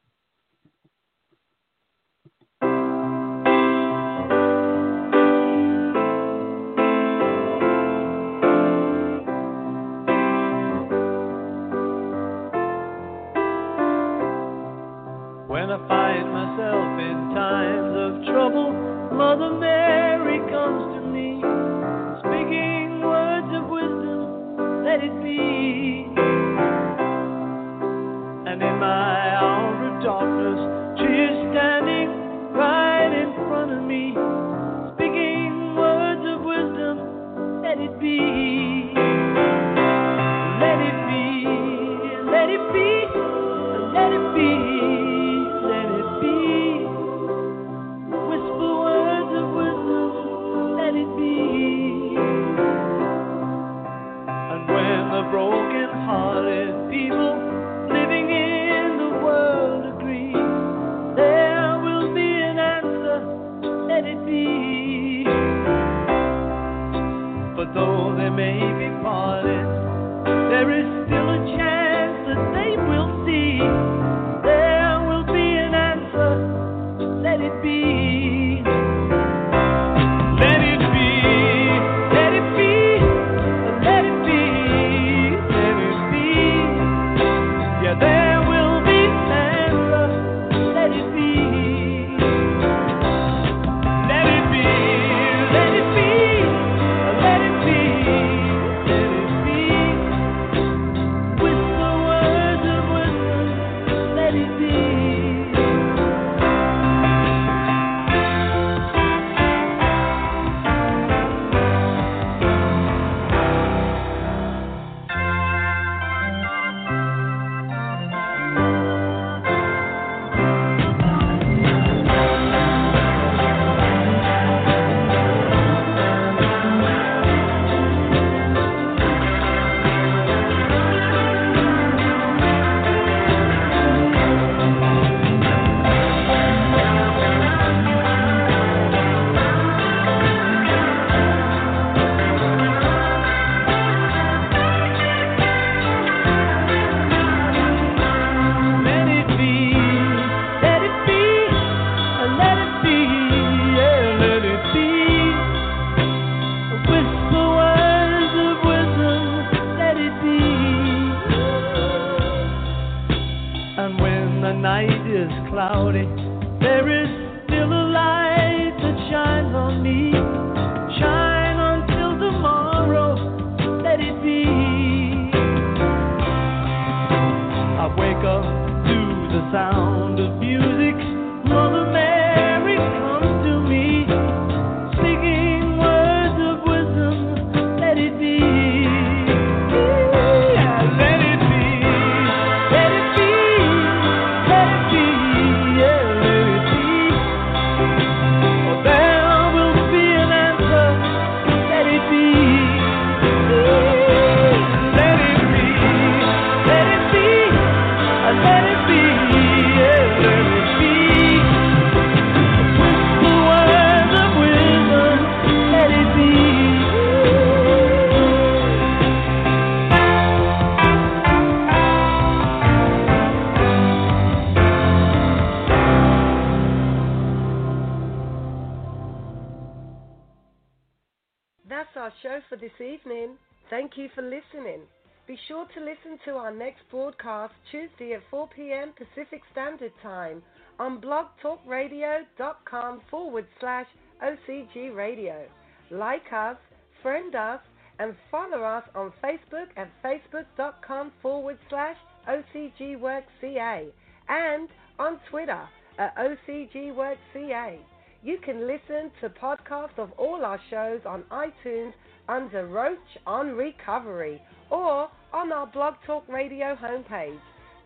[243.11, 243.87] forward slash
[244.23, 245.45] OCG radio.
[245.91, 246.57] Like us,
[247.03, 247.61] friend us,
[247.99, 251.97] and follow us on Facebook at facebook.com forward slash
[252.29, 253.87] OCGWorkCA
[254.29, 254.69] and
[254.99, 255.63] on Twitter
[255.99, 257.79] at OCGWorkCA.
[258.23, 261.93] You can listen to podcasts of all our shows on iTunes
[262.29, 267.39] under Roach on Recovery or on our Blog Talk Radio homepage.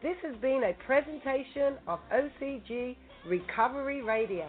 [0.03, 2.97] This has been a presentation of OCG
[3.27, 4.49] Recovery Radio.